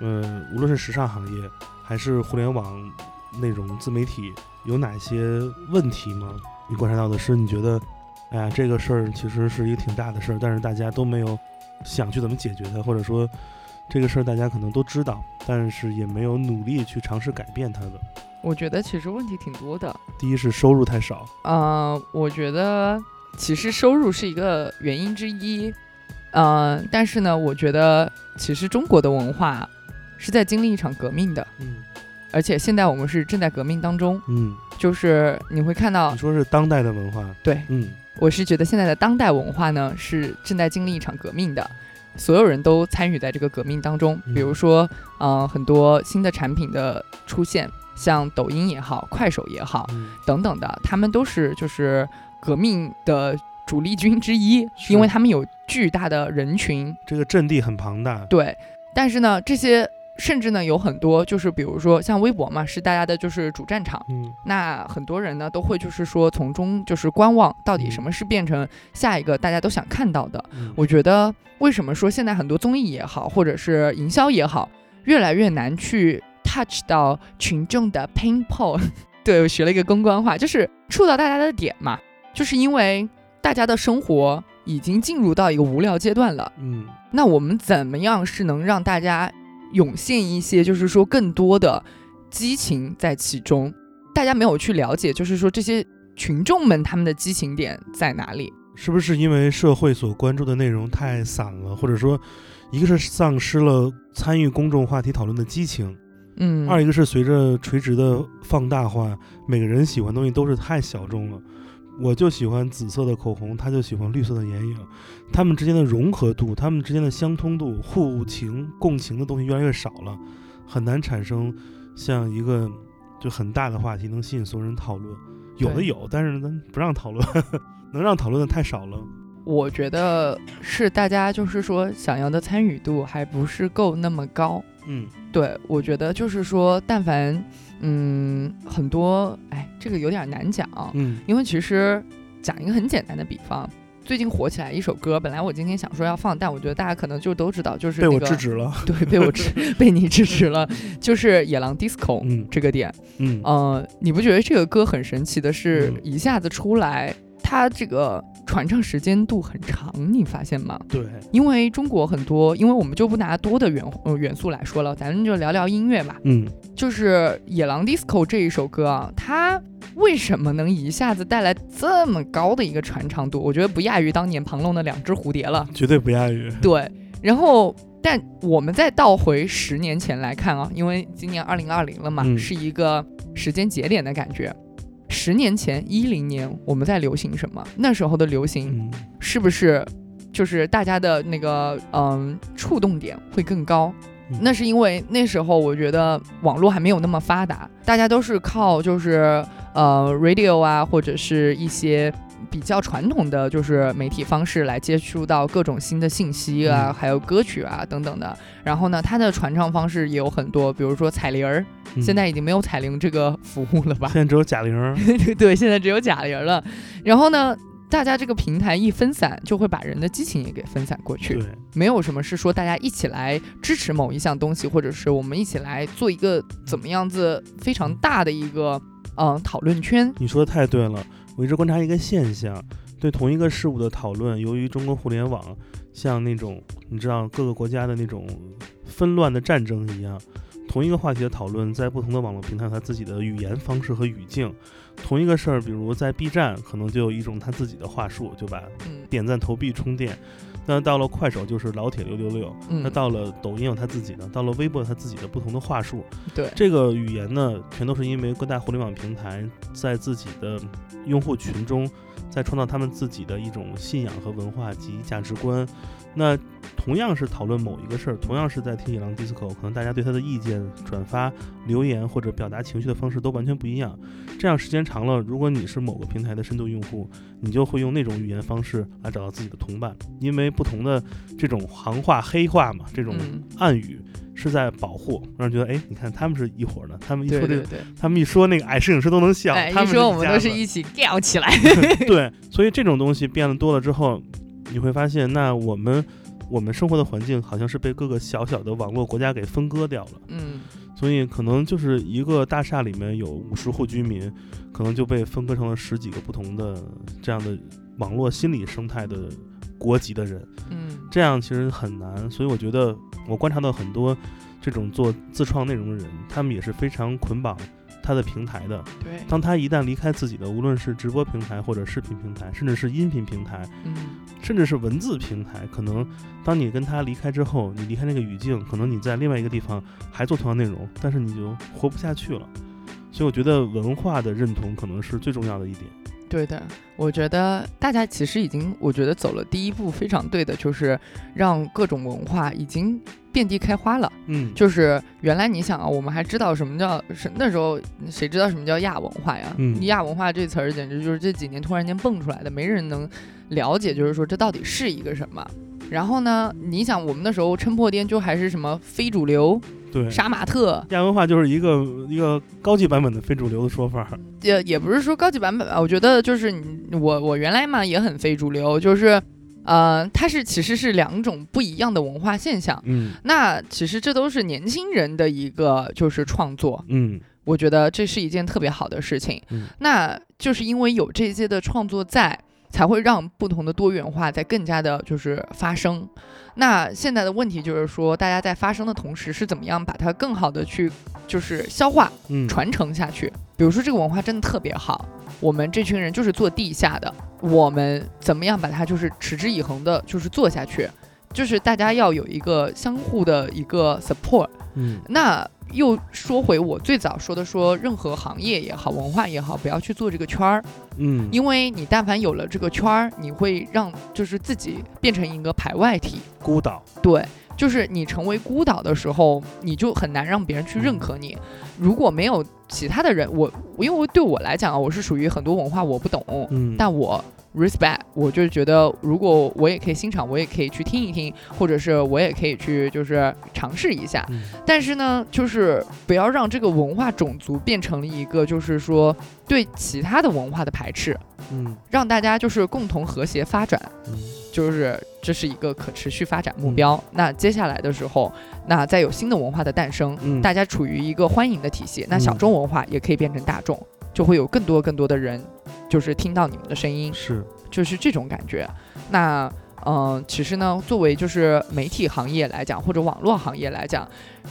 [0.00, 1.42] 呃，无论是时尚行业
[1.82, 2.80] 还是互联网
[3.40, 4.32] 内容自媒体，
[4.64, 5.40] 有哪些
[5.70, 6.28] 问题吗？
[6.70, 7.80] 你观察到的是，你觉得，
[8.30, 11.36] 哎呀，这个事儿其实是一个挺大的事儿，但是大家都没有
[11.84, 13.28] 想去怎么解决它，或者说
[13.88, 17.92] 这个事儿大家可能都知道，但是也没有努力去尝试改变它的。
[18.40, 22.96] 我觉得其实问题挺多的，第一是收入太少，呃，我觉得
[23.36, 25.74] 其实收入是一个原因之一，
[26.30, 29.68] 呃，但是呢，我觉得其实中国的文化
[30.18, 31.78] 是在经历一场革命的，嗯。
[32.32, 37.86] 而且现在我们是正在革命当中，嗯，就是你会看到你，说是当代的文化，对嗯。
[38.18, 41.70] 我是觉得现在的当代文化呢是正在经历一场革命的。
[42.16, 50.08] 所有人都参与在这个革命当中，比如嗯说，呃，很多新的产品的出现，像抖音也好，快手也好，嗯。
[50.26, 52.08] 等等的，他们都是就是
[52.40, 54.92] 革命的主力军之一，是。
[54.94, 56.94] 因为他们有巨大的人群。
[57.06, 58.56] 这个阵地很庞大，对，
[58.94, 59.88] 但是呢，这些
[60.20, 64.00] 甚至呢有很多就是比如说像微博嘛，是大家的就是主战场。
[64.08, 70.44] 嗯那很多人呢都会就是说从中就是观望，到底嗯什么是变成下一个大家都想看到的。
[70.52, 74.68] 嗯，我觉得为什么说现在很多综艺也好，或者是营销也好，
[75.04, 78.82] 越来越难去 touch 到群众的 pain point。
[79.24, 81.98] 对我学了一个公关话，就是触到大家的点嘛，
[82.34, 83.08] 就是因为
[83.40, 86.52] 大家的生活已经进入到一个无聊阶段了。
[86.58, 89.30] 嗯那我们怎么样是能让大家
[89.72, 91.82] 涌现一些，就是说更多的
[92.30, 93.72] 激情在其中？
[94.14, 98.52] 大家没有去了解，就是说这些群众们他们的激情点在哪里？
[98.74, 102.18] 是不是因为社会所关注的内容太散了，或者说，
[102.70, 105.94] 一个是丧失了参与公众话题讨论的激情，
[106.36, 111.38] 嗯，二一个是随着垂直的放大化，每个人喜欢的东西都是太小众了。
[112.00, 114.76] 我就喜欢紫色的口红，他就喜欢绿色的眼影，
[115.32, 120.18] 他们之间的融合度、他们之间的相通度、互情共情的东西越来越少了，
[120.66, 121.54] 很难产生
[121.94, 122.70] 像一个
[123.20, 125.14] 就很大的话题能吸引所有人讨论。
[125.56, 127.22] 有的有，但是咱不让讨论，
[127.92, 128.98] 能让讨论的太少了。
[129.44, 134.62] 我觉得是大家就是说想要的参与度还不是够那么高。
[134.86, 137.44] 嗯对，我觉得就是说，但凡
[137.80, 141.18] 嗯很多，哎，这个有点难讲，嗯。
[141.26, 142.02] 因为其实
[142.42, 143.68] 讲一个很简单的比方，
[144.04, 148.72] 最近火起来一首歌，本来我今天想说要放，但我觉得大家可能就都知道，就是、被那个、我制止了。
[148.86, 150.68] 对，被我制， 被你制止了，
[151.00, 152.46] 就是野狼 disco、嗯。
[152.50, 152.92] 这个点。
[153.18, 153.40] 嗯。
[153.44, 156.00] 呃，你不觉得这个歌很神奇的是，嗯。
[156.02, 160.78] 一下子出来，它这个传唱时间度很长，你发现吗？
[160.88, 166.16] 对，因为中国很多，因为我们就不拿多的元呃元素来说了，咱们就聊聊音乐吧。
[166.24, 167.08] 嗯就是
[167.46, 169.60] 《野狼 disco》这一首歌啊，它
[169.96, 173.38] 为什么能一下子带来这么高的一个传唱度？
[173.40, 175.68] 我觉得不亚于当年庞龙的《两只蝴蝶》了。
[175.74, 176.50] 绝对不亚于。
[176.62, 184.54] 对，然后但我们再倒回十年前来看啊，因为今年二零二零了嘛，嗯是一个时间节点的感觉。
[185.10, 187.62] 十年前，一零年我们在流行什么？
[187.76, 189.84] 那时候的流行嗯是不是
[190.32, 193.92] 就是大家的那个嗯触动点会更高？
[194.30, 199.44] 嗯那是因为那时候我觉得网络还没有那么发达，大家都是靠就是
[199.74, 202.12] 呃 radio 啊，或者是一些
[202.50, 208.38] 比较传统的就是媒体方式来接触到各种新的信息啊，嗯还有歌曲啊等等的。
[208.62, 214.08] 然后呢，它的传唱方式也有很多，比如说彩铃儿，嗯现在已经没有彩铃这个服务了吧？
[214.12, 214.96] 现在只有贾玲儿。
[215.36, 216.62] 对，现在只有哑铃了。
[217.04, 217.56] 然后呢，
[217.88, 221.34] 大家这个平台一分散，就会把人的激情也给分散过去。
[221.34, 228.80] 对，没有什么是说大家一起来支持某一项东西，或者是我们一起来做一个怎么样子非常大的一个
[229.16, 230.12] 嗯、呃讨论圈。
[230.18, 231.04] 你说的太对了。
[231.40, 232.62] 我一直观察一个现象，
[233.00, 235.42] 对同一个事物的讨论，由于中国互联网
[235.90, 238.28] 像那种你知道各个国家的那种
[238.84, 240.20] 纷乱的战争一样，
[240.68, 244.54] 同一个话题的讨论，在不同的网络平台，它自己的语言方式和语境。
[245.02, 250.18] 同一个事儿，比如在 B 站，可能就有一种他自己的话术，就把嗯点赞、投币、充电。
[250.66, 256.04] 那到了快手就是老铁六六六，嗯那到了抖音有他自己的，到了微博有他自己的不同的话术。
[256.34, 260.60] 对，这个语言呢，全都是因为各大互联网平台在自己的
[261.06, 261.88] 用户群中，
[262.30, 265.66] 在创造他们自己的一种信仰和文化及价值观。
[266.14, 266.36] 那
[266.76, 271.32] 同样是讨论某一个事儿，同样是在听野狼 disco，可能大家对他的意见、转发、
[271.66, 273.96] 留言或者表达情绪的方式都完全不一样。
[274.38, 277.08] 这样时间长了，如果你是某个平台的深度用户，
[277.40, 281.02] 你就会用那种语言方式来找到自己的同伴，因为不同的
[281.38, 284.00] 这种行话、黑话嘛，这种嗯，暗语
[284.34, 287.80] 是在保护，让人觉得，哎，你看他们是一伙儿的，他们一说这个，对对对。
[288.00, 291.48] 他们一说那个矮摄影师都能笑，哎，他们一说我们都是一起吊起来。
[292.08, 294.20] 对，所以这种东西变得多了之后，
[294.72, 296.04] 你会发现，那我们
[296.48, 300.60] 我们生活的环境好像是被各个小小的网络国家给分割掉了，嗯，
[300.96, 304.30] 所以可能就是一个大厦里面有五十户居民，
[304.72, 306.82] 可能就被分割成了十几个不同的
[307.22, 307.58] 这样的
[307.98, 309.28] 网络心理生态的
[309.78, 312.30] 国籍的人，嗯，这样其实很难。
[312.30, 312.96] 所以我觉得
[313.28, 314.16] 我观察到很多
[314.60, 317.56] 这种做自创内容的人，他们也是非常捆绑
[318.02, 318.82] 他的平台的。
[319.02, 323.94] 对，当他一旦离开自己的，无论是直播平台或者视频平台，甚至是音频平台，嗯，
[324.42, 326.06] 甚至是文字平台，可能
[326.44, 332.48] 当你跟他离开之后，你离开那个语境，可能你在另外一个地方还做同样内容，但是你就活不下去了。
[333.12, 335.84] 所以我觉得文化的认同可能是最重要的一点。
[336.30, 336.62] 对的，
[336.96, 340.98] 我觉得大家其实已经，我觉得走了第一步，非常对的，就是
[341.34, 342.98] 让各种文化已经
[343.32, 344.10] 遍地开花了。
[344.26, 349.52] 嗯，就是原来你想啊，我们还知道什么叫是那时候谁知道什么叫亚文化呀？
[349.58, 353.06] 嗯亚文化这词儿简直就是这几年突然间蹦出来的，没人能
[353.48, 355.44] 了解，就是说这到底是一个什么。
[355.90, 359.60] 然后呢，你想我们那时候撑破天就还是什么非主流、
[359.92, 360.08] 对。
[360.08, 364.08] 杀马特，亚文化就是一个一个高级版本的非主流的说法。
[364.42, 369.20] 也也不是说高级版本吧，我觉得就是你我我原来嘛也很非主流，就是
[369.64, 372.80] 呃，它是其实是两种不一样的文化现象。
[372.86, 379.42] 嗯那其实这都是年轻人的一个就是创作，嗯我觉得这是一件特别好的事情。
[379.50, 382.38] 嗯那就是因为有这些的创作在，
[382.70, 386.08] 才会让不同的多元化在更加的就是发生。
[386.54, 390.90] 那现在的问题就是说，大家在发生的同时，是怎么样把它更好的去
[391.26, 393.32] 就是消化、嗯，传承下去？
[393.56, 395.06] 比如说这个文化真的特别好，
[395.38, 400.88] 我们这群人就是做地下的，我们怎么样把它就是持之以恒的，就是做下去？
[401.32, 404.48] 就是大家要有一个相互的一个 support。
[404.74, 410.64] 嗯那又说回我最早说的说，任何行业也好，文化也好，不要去做这个圈儿，
[410.96, 416.18] 嗯，因为你但凡有了这个圈儿，你会让就是自己变成一个排外体。
[416.42, 416.82] 孤岛。
[417.00, 417.24] 对，
[417.56, 421.38] 就是你成为孤岛的时候，你就很难让别人去认可你。
[421.78, 423.48] 如果没有其他的人，我
[423.78, 427.24] 因为对我来讲啊，我是属于很多文化我不懂，嗯，但我
[427.56, 434.24] respect，我就觉得如果我也可以欣赏，我也可以去听一听，或者是我也可以去就是尝试一下。
[434.30, 434.42] 嗯。
[434.64, 439.14] 但是呢，就是不要让这个文化种族变成了一个就是说
[439.48, 441.18] 对其他的文化的排斥，
[441.50, 441.76] 嗯。
[441.90, 443.80] 让大家就是共同和谐发展。
[444.06, 444.14] 嗯。
[444.52, 447.02] 就是这是一个可持续发展目标。
[447.12, 448.32] 那接下来的时候，
[448.66, 450.42] 那再有新的文化的诞生，嗯。
[450.42, 452.20] 大家处于一个欢迎的体系，那嗯。
[452.20, 453.80] 小众文化也可以变成大众，
[454.20, 455.42] 就会有更多更多的人
[455.88, 458.68] 就是听到你们的声音，是就是这种感觉。
[459.10, 459.50] 那
[459.86, 464.06] 嗯、呃其实呢，作为就是媒体行业来讲，或者网络行业来讲，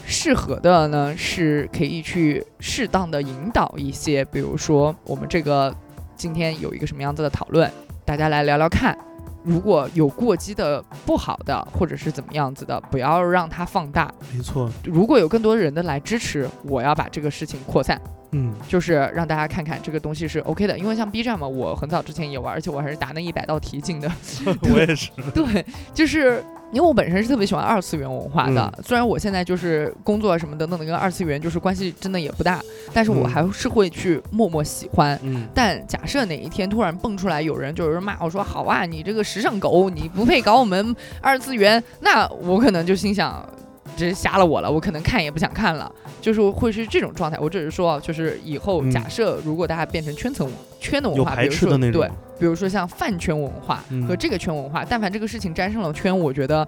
[0.07, 5.72] 适合的呢是可以去适当的引导一些，比如说我们这个
[6.15, 7.72] 今天有一个什么样子的讨论，
[8.03, 8.97] 大家来聊聊看。
[9.43, 14.11] 如果有过激的、不好的，或者是怎么样子的，不要让它放大。
[14.36, 18.01] 没错，如果有更多人的来支持，我要把这个事情扩散。
[18.32, 24.11] 嗯就是让大家看看这个东西是 OK 的，因为像 B 站嘛，我很早之前也玩，而且我还是答那一百道题进的。
[24.71, 32.61] 我也是， 对，就是因为我本身是特别喜欢二次元文化的，虽然我现在就是工作啊什么等等的跟二次元就是关系真的也不大，
[32.93, 35.19] 但是我嗯还是会去默默喜欢。
[35.23, 43.43] 嗯但假设哪一天突然蹦出来有人就是骂我说好啊，你这个时尚狗，你不配搞我们二次元，那我可能就心想。
[44.00, 45.91] 这是瞎了我了，我可能看也不想看了，
[46.22, 47.38] 就是会是这种状态。
[47.39, 56.67] 我只是说啊，就是以后嗯假设如果大家变成圈层圈的文化，比如说对，比如说像饭圈文化嗯和这个圈文化，但凡这个事情沾上了圈，我觉得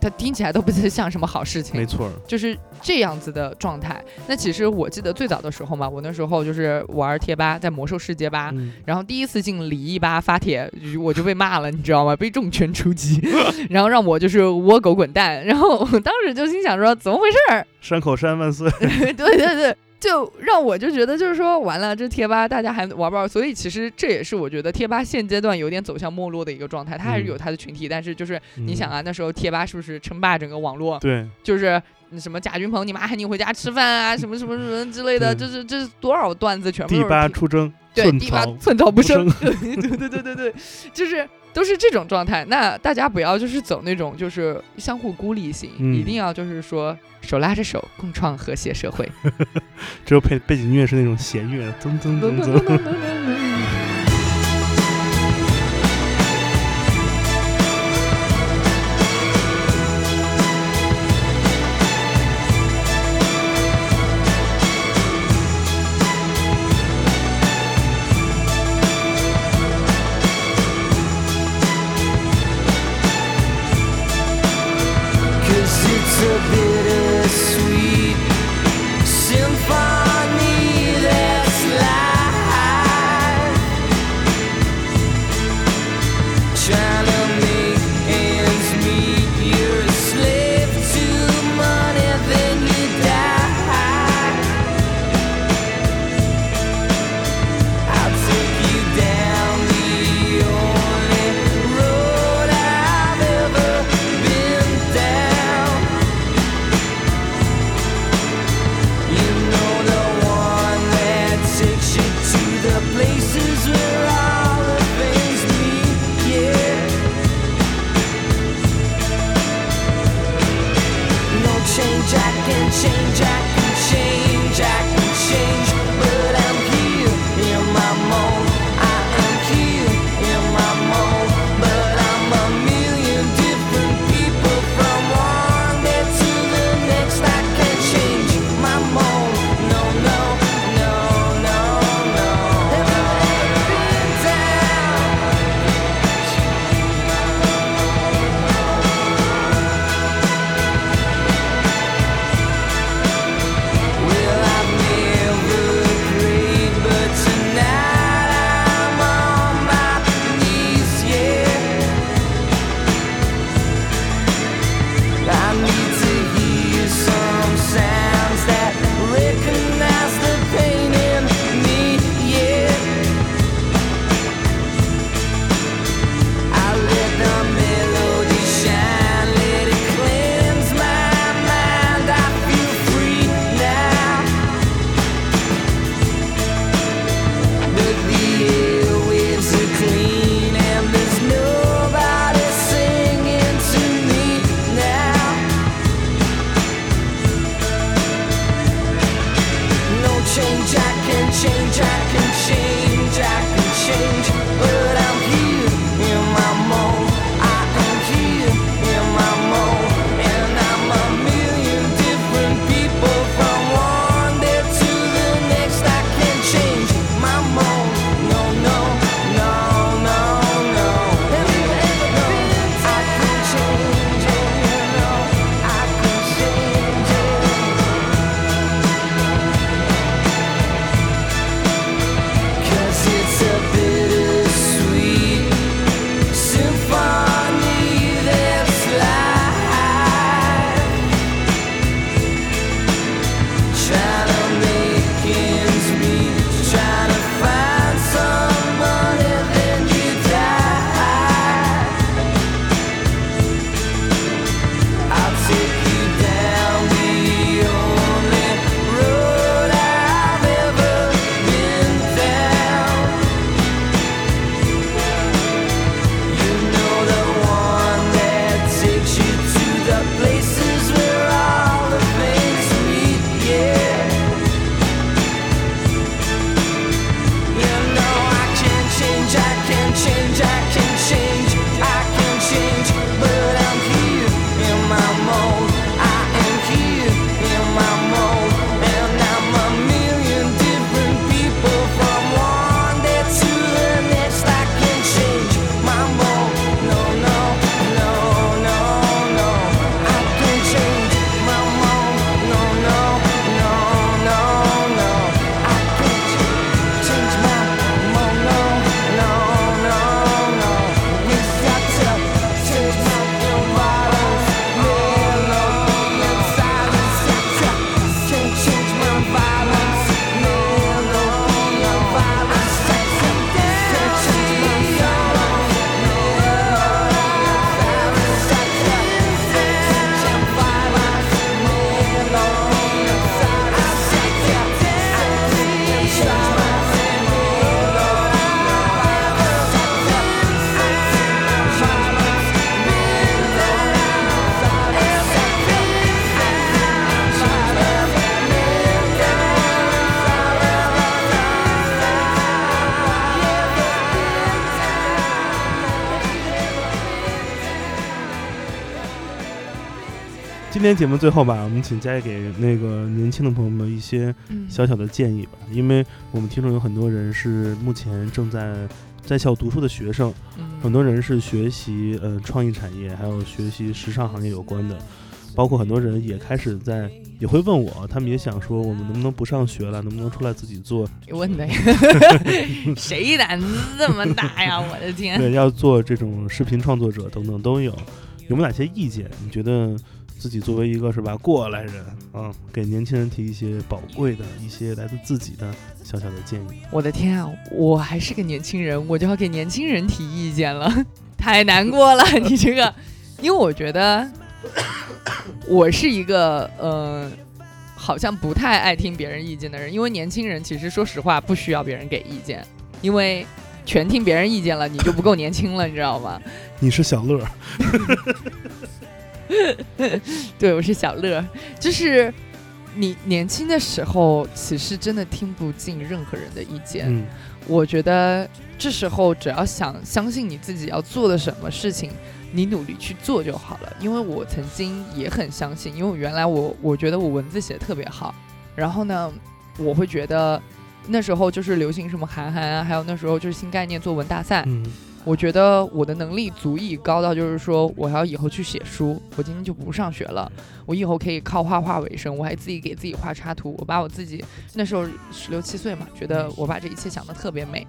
[0.00, 1.76] 它听起来都不是像什么好事情。
[1.78, 4.02] 没错，就是这样子的状态。
[4.26, 12.16] 那其实我记得最早的时候嘛，我那时候就是玩贴吧，在魔兽世界吧，嗯然后第一次进李一吧发帖，我就被骂了，你知道吗？
[12.16, 13.20] 被重拳出击，
[13.70, 15.44] 然后让我就是窝狗滚蛋。
[15.44, 17.66] 然后我当时就心想说，怎么回事儿？
[17.80, 19.76] 山口山万岁，对 对对。
[20.04, 23.26] 就让我就觉得，就是说，完了，这贴吧大家还玩不玩？
[23.26, 26.98] 所以其实这也是我觉得贴吧现阶段有点走向没落的一个状态。
[26.98, 30.98] 它还是有它的群体，但是就是你想啊，啊，那时候贴吧是不是称霸整个网络？
[30.98, 31.80] 对，就是
[32.18, 40.54] 什么贾君鹏，你妈喊你回家吃饭啊，什么什么什么之类的，这是这是多少段子全部都第八出征，对第八寸草不生，不对对对对对，
[40.92, 42.44] 就是都是这种状态。
[42.48, 49.08] 那大家不要就是走那种就是相互孤立型，嗯一定要就是说手拉着手共创和谐社会。
[50.04, 52.52] 只有背背景音乐是那种弦乐，噔噔噔噔。
[52.60, 53.53] Cause
[360.84, 368.86] 天节目最后吧，我们请佳怡给那个年轻的朋友们一些嗯小小的建议吧，因为我们听众有很多人是目前正在
[369.24, 370.30] 在校读书的学生，
[370.82, 374.98] 很嗯多人是学习呃创意产业，还有学习时尚行业有关的，
[375.54, 381.08] 包括很多人也开始在也会问我，他们也想说我们能不能不上学了，能不能出来自己做？
[381.30, 381.66] 问的，
[382.94, 383.66] 谁胆子
[383.98, 384.78] 这么大呀？
[384.78, 385.40] 我的天！
[385.40, 387.90] 对，要做这种视频创作者等等都有，
[388.48, 389.30] 有没有哪些意见？
[389.42, 389.96] 你觉得
[390.44, 396.82] 自己作为一个是吧过来人啊，给年轻人提一些宝贵的一些来自自己的小小的建议？
[396.90, 400.92] 我的天啊，我还是个年轻人，我就要给年轻人提意见了，
[401.38, 402.22] 太难过了。
[402.40, 402.94] 你这个，
[403.40, 404.30] 因为我觉得
[405.66, 407.26] 我是一个呃，
[407.96, 409.90] 好像不太爱听别人意见的人。
[409.90, 412.62] 因为年轻人其实说实话不需要别人给意见，
[413.00, 413.46] 因为
[413.86, 416.38] 全听别人意见了，你就不够年轻了，你知道吗？
[416.80, 417.42] 你是小乐，
[420.58, 421.44] 对，我是小乐，
[421.78, 422.32] 就是
[422.94, 427.06] 你年轻的时候，其实真的听不进任何人的意见。
[427.08, 427.24] 嗯
[427.66, 432.10] 我觉得这时候只要想相信你自己要做的什么事情，
[432.52, 433.90] 你努力去做就好了。
[433.98, 438.34] 因为我曾经也很相信，因为原来我我觉得我文字写的特别好，
[438.76, 439.32] 然后呢，
[439.78, 440.60] 我会觉得
[441.06, 444.84] 那时候就是流行什么韩寒啊，还有那时候就是新概念作文大赛，嗯
[445.24, 450.50] 我觉得我的能力足以高到，就是说我要以后去写书，我今天就不上学了，
[450.84, 454.44] 我以后可以靠画画为生，我还自己给自己画插图，我把我自己
[454.74, 457.86] 那时候十六七岁嘛，觉得我把这一切想得特别美。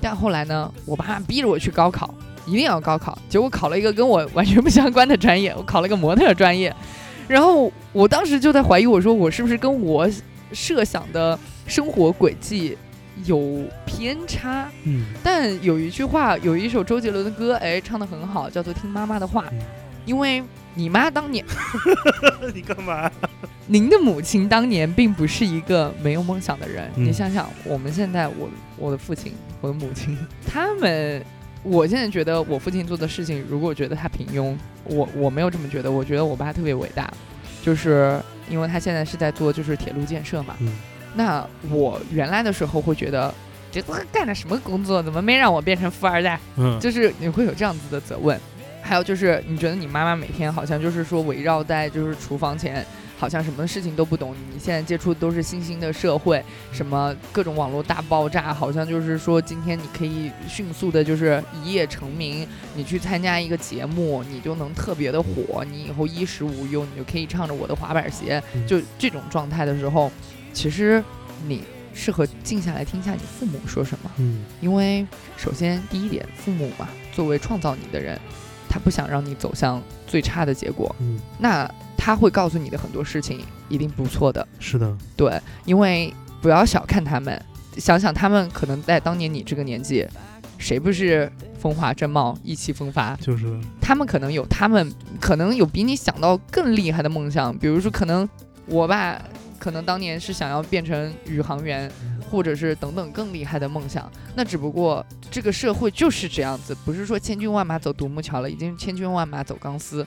[0.00, 2.12] 但后来呢，我爸逼着我去高考，
[2.46, 6.74] 一定要高考，结果考了一个跟我完全不相关的专业，我考了个模特专业，
[7.28, 10.10] 然后我当时就在怀疑，我说我是不是跟我
[10.52, 12.76] 设想的生活轨迹
[13.24, 14.68] 有偏差？
[14.84, 19.58] 嗯但有一句话，有一首周杰伦的歌，哎，唱的很好，叫做《听妈妈的话》嗯。
[20.04, 20.42] 因为
[20.74, 21.44] 你妈当年，
[22.52, 23.10] 你干嘛？
[23.68, 26.90] 您的母亲当年并不是一个没有梦想的人。
[26.96, 31.24] 嗯你想想，我们现在，我我的父亲，我的母亲， 他们，
[31.62, 37.08] 我现在觉得我父亲做的事情，如果觉得他平庸，我我没有这么觉得，我觉得我爸特别伟大，
[37.62, 40.56] 就是因为他现在是在做就是铁路建设嘛。
[40.58, 40.72] 嗯
[41.14, 43.32] 那我原来的时候会觉得，
[43.70, 45.02] 这他干的什么工作？
[45.02, 46.38] 怎么没让我变成富二代？
[46.56, 48.38] 嗯就是你会有这样子的责问。
[48.84, 52.84] 还有就是，你觉得你妈妈每天好像就是说围绕在就是厨房前，
[53.16, 54.34] 好像什么事情都不懂。
[54.52, 56.42] 你现在接触的都是新兴的社会，
[56.72, 62.44] 什么各种网络大爆炸，好像就是说今天你可以迅速的就是一夜成名，
[62.74, 70.10] 你去参加一个节目，你就能特别的火，你以后衣食无忧，你就可以唱着我的滑板鞋，嗯就这种状态的时候，
[70.52, 71.02] 其实
[71.46, 71.62] 你
[71.94, 74.10] 适合静下来听一下你父母说什么。
[74.18, 74.44] 嗯。
[74.60, 78.18] 因为首先第一点，父母嘛，作为创造你的人，
[78.68, 87.40] 他不想让你走向最差的结果，嗯，那他会告诉你的很多事情一定不错的，是的，对，因为不要小看他们，
[87.76, 90.06] 想想他们可能在当年你这个年纪，
[90.58, 93.14] 谁不是风华正茂、意气风发？
[93.16, 93.46] 就是
[93.80, 98.28] 他们可能有他们可能有比你想到更厉害的梦想，比如说可能
[98.66, 99.20] 我爸
[99.62, 101.88] 可能当年是想要变成宇航员，
[102.28, 104.10] 或者是等等更厉害的梦想。
[104.34, 110.04] 那只不过这个社会就是这样子，不是说千军万马走独木桥了，已经千军万马走钢丝。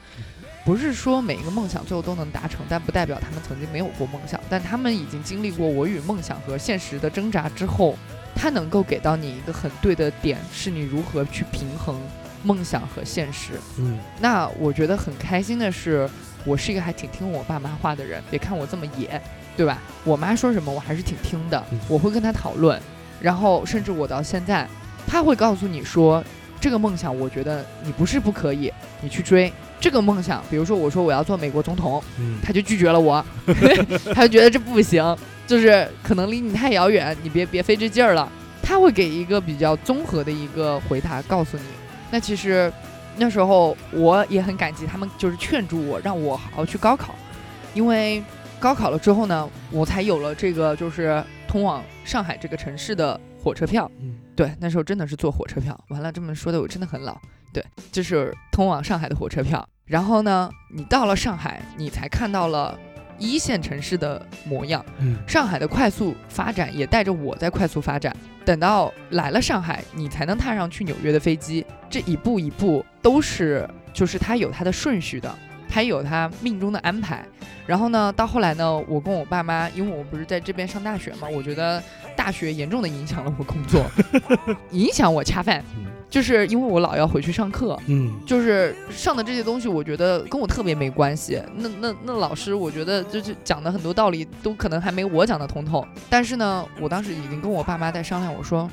[0.66, 4.38] 不是说每一个梦想最后都能达成，但不代表他们曾经没有过梦想。
[4.50, 7.96] 但他们已经经历过我与梦想和现实的挣扎之后，
[8.36, 11.98] 他能够给到你一个很对的点，是你如何去平衡
[12.44, 13.54] 梦想和现实。
[13.78, 16.10] 嗯那我觉得很开心的是，
[16.44, 18.22] 我是一个还挺听我爸妈话的人。
[18.32, 19.22] 别看我这么野，
[19.56, 19.80] 对吧？
[20.04, 22.80] 我妈说什么我还是挺听的嗯，我会跟她讨论，
[23.20, 24.68] 然后甚至我到现在，
[25.08, 26.24] 她会告诉你说，
[26.60, 29.52] 这个梦想我觉得你不是不可以，你去追。
[29.80, 33.24] 这个梦想，比如说我说我要做美国总统，嗯他就拒绝了我，
[34.16, 38.28] 她就觉得这不行，就是可能离你太遥远，你别别费这劲儿了。
[38.64, 41.64] 她会给一个比较综合的一个回答，告诉你。
[42.10, 42.72] 那其实
[43.18, 47.14] 那时候我也很感激他们，就是劝住我，让我好好去高考，
[47.76, 48.24] 因为
[48.60, 53.90] 高考了之后呢，我才有了这个就是通往上海这个城市的火车票。
[54.00, 55.80] 嗯对，那时候真的是坐火车票。
[55.88, 57.18] 完了，这么说的我真的很老。
[57.54, 59.66] 对，就是通往上海的火车票。
[59.86, 62.78] 然后呢，你到了上海，你才看到了
[63.18, 64.84] 一线城市的模样。
[65.00, 68.14] 嗯上海的快速发展也带着我在快速发展。
[68.44, 71.66] 等到来了上海，你才能踏上去纽约的飞机。
[71.90, 75.34] 这一步一步都是，就是它有它的顺序的，
[75.70, 77.26] 它有他命中的安排。
[77.66, 81.82] 然后呢，到后来呢，我跟我爸妈，因为我不是在这边上大学嘛，我觉得
[82.16, 83.84] 大学严重的影响了我工作，
[84.72, 85.64] 影响我恰饭。
[85.78, 91.42] 嗯就是因为我老要回去上课，嗯，就是上的这些东西，我觉得跟我特别没关系。
[91.58, 95.86] 那那那老师，我觉得就是讲的很多道理都可能还没我讲的通透。
[96.10, 98.70] 但是呢，我当时已经跟我爸妈在商量，我说，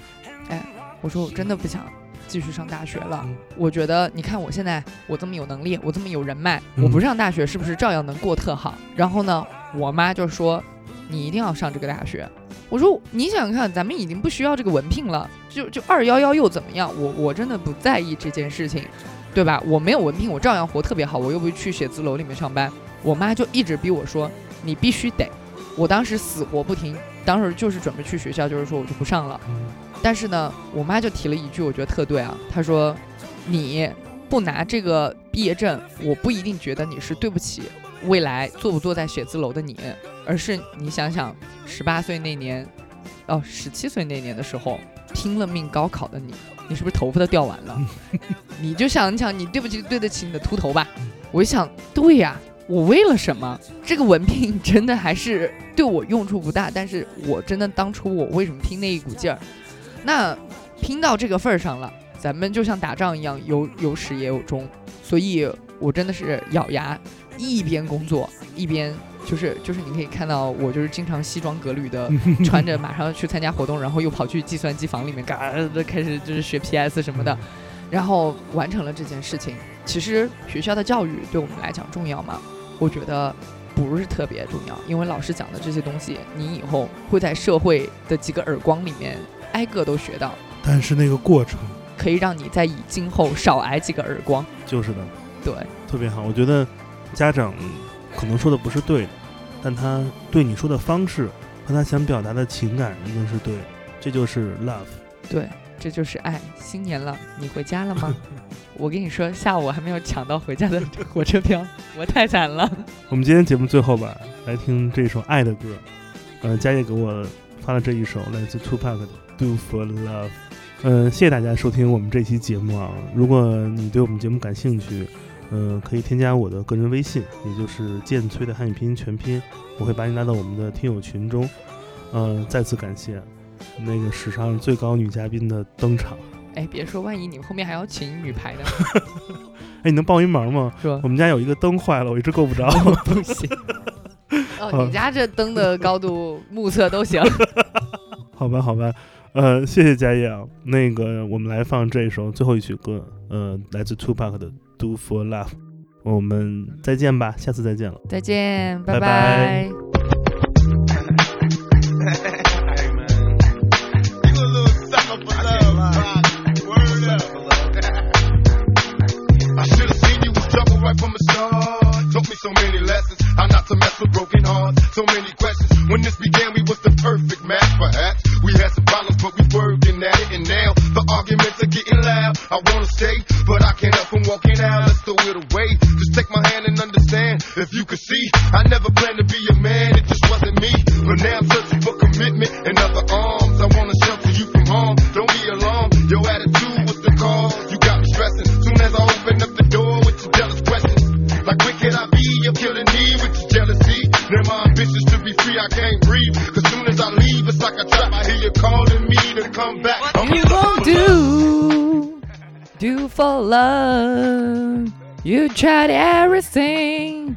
[0.51, 0.65] 哎，
[1.01, 1.85] 我说我真的不想
[2.33, 3.21] 继续上大学了。
[3.27, 8.75] 嗯我觉得你看我现在我这么有能力，我这么有人脉，嗯我不上大学是不是照样能过特好？
[8.97, 10.65] 然后呢，我妈就说
[11.09, 12.27] 你一定要上这个大学。
[12.71, 16.91] 我说你想想看，咱们已经不需要这个文凭了，就就二幺幺又怎么样？
[16.99, 18.83] 我我真的不在意这件事情，
[19.35, 19.63] 对吧？
[19.67, 22.73] 我没有文凭，我照样活特别好，我又不去写字楼里面上班。
[23.03, 24.31] 我妈就一直逼我说
[24.63, 25.29] 你必须得。
[25.77, 29.39] 我当时死活不听，当时就是准备去学校，就是说我就不上了。
[29.49, 29.67] 嗯
[30.03, 32.37] 但是呢，我妈就提了一句，我觉得特对啊。
[32.51, 32.95] 她说
[33.47, 33.89] ：“你
[34.29, 37.63] 不拿这个毕业证，我不一定觉得你是对不起
[38.07, 39.77] 未来坐不坐在写字楼的你，
[40.27, 41.35] 而是你想想，
[41.65, 42.67] 十八岁那年，
[43.27, 44.81] 哦，十七岁那年的时候，
[45.15, 46.35] 拼了命高考的你，
[46.69, 47.81] 你是不是头发都掉完了？
[48.61, 50.89] 你就想一想，你对不起对得起你的秃头吧？
[51.31, 52.37] 我一想，对呀。”
[52.69, 53.59] 我为了什么？
[53.85, 59.39] 这个文凭真的还是对我用处不大，但是我真的当初我为什么拼那一股劲儿？
[60.03, 60.37] 那
[60.81, 64.69] 拼到这个份儿上了，咱们就像打仗一样，有有始也有终，
[65.03, 65.49] 所以
[65.79, 66.99] 我真的是咬牙
[67.39, 68.95] 一边工作一边
[69.25, 72.11] 就是就是你可以看到我就是经常西装革履的
[72.45, 77.37] 穿着，马上去参加活动，然后又跑去计算机房里面嘎的开始就是学 PS 什么的，
[77.91, 79.55] 然后完成了这件事情。
[79.85, 82.41] 其实学校的教育对我们来讲重要吗？
[82.79, 83.35] 我觉得
[83.75, 89.17] 不是特别重要，因为老师讲的这些东西，你以后会在社会的几个耳光里面
[89.53, 91.59] 挨个都学到，但是那个过程
[91.97, 94.45] 可以让你在以今后少挨几个耳光。
[94.67, 94.99] 就是的，
[95.45, 95.55] 对，
[95.89, 96.23] 特别好。
[96.23, 96.67] 我觉得
[97.15, 97.55] 家长
[98.17, 99.09] 可能说的不是对的，
[99.63, 101.29] 但他对你说的方式
[101.67, 103.63] 和他想表达的情感一定是对的，
[104.01, 104.87] 这就是 love。
[105.29, 105.49] 对，
[105.79, 106.41] 这就是爱。
[106.59, 108.15] 新年了，你回家了吗？
[108.79, 110.83] 我跟你说，下午还没有抢到回家的
[111.13, 111.65] 火车票，
[111.97, 112.69] 我太惨了。
[113.11, 115.69] 我们今天节目最后吧，来听这首爱的歌。
[116.41, 117.25] 呃，佳叶给我
[117.61, 119.07] 发了这一首来自 Tupac 的
[119.39, 120.27] 《Do for Love》。
[120.85, 122.91] 嗯、谢谢大家收听我们这期节目啊！
[123.15, 125.07] 如果你对我们节目感兴趣，
[125.51, 129.41] 呃，可以添加我的个人微信，也就是剑崔的汉语拼音全拼，
[129.79, 131.49] 我会把你拉到我们的听友群中。
[132.13, 133.23] 呃，再次感谢
[133.79, 136.19] 那个史上最高女嘉宾的登场。
[136.55, 138.61] 哎，别说，万一你们后面还要请女排呢，
[139.83, 140.73] 哎，你能帮一忙吗？
[140.83, 141.09] 是吧我？
[141.09, 142.69] 们家有一个灯坏了，我一直够不着。
[143.07, 143.49] 不行。
[144.59, 147.23] 哦，你家这灯的高度目测都行。
[148.35, 148.93] 好吧，好吧，
[149.35, 150.43] 呃，谢谢佳叶啊。
[150.65, 154.47] 那个，我们来放这首最后一曲歌，呃，来自 Tupac 的
[154.79, 155.47] 《Do for Love》。
[156.03, 158.01] 我们再见吧，下次再见了。
[158.09, 159.92] 再见，拜拜拜拜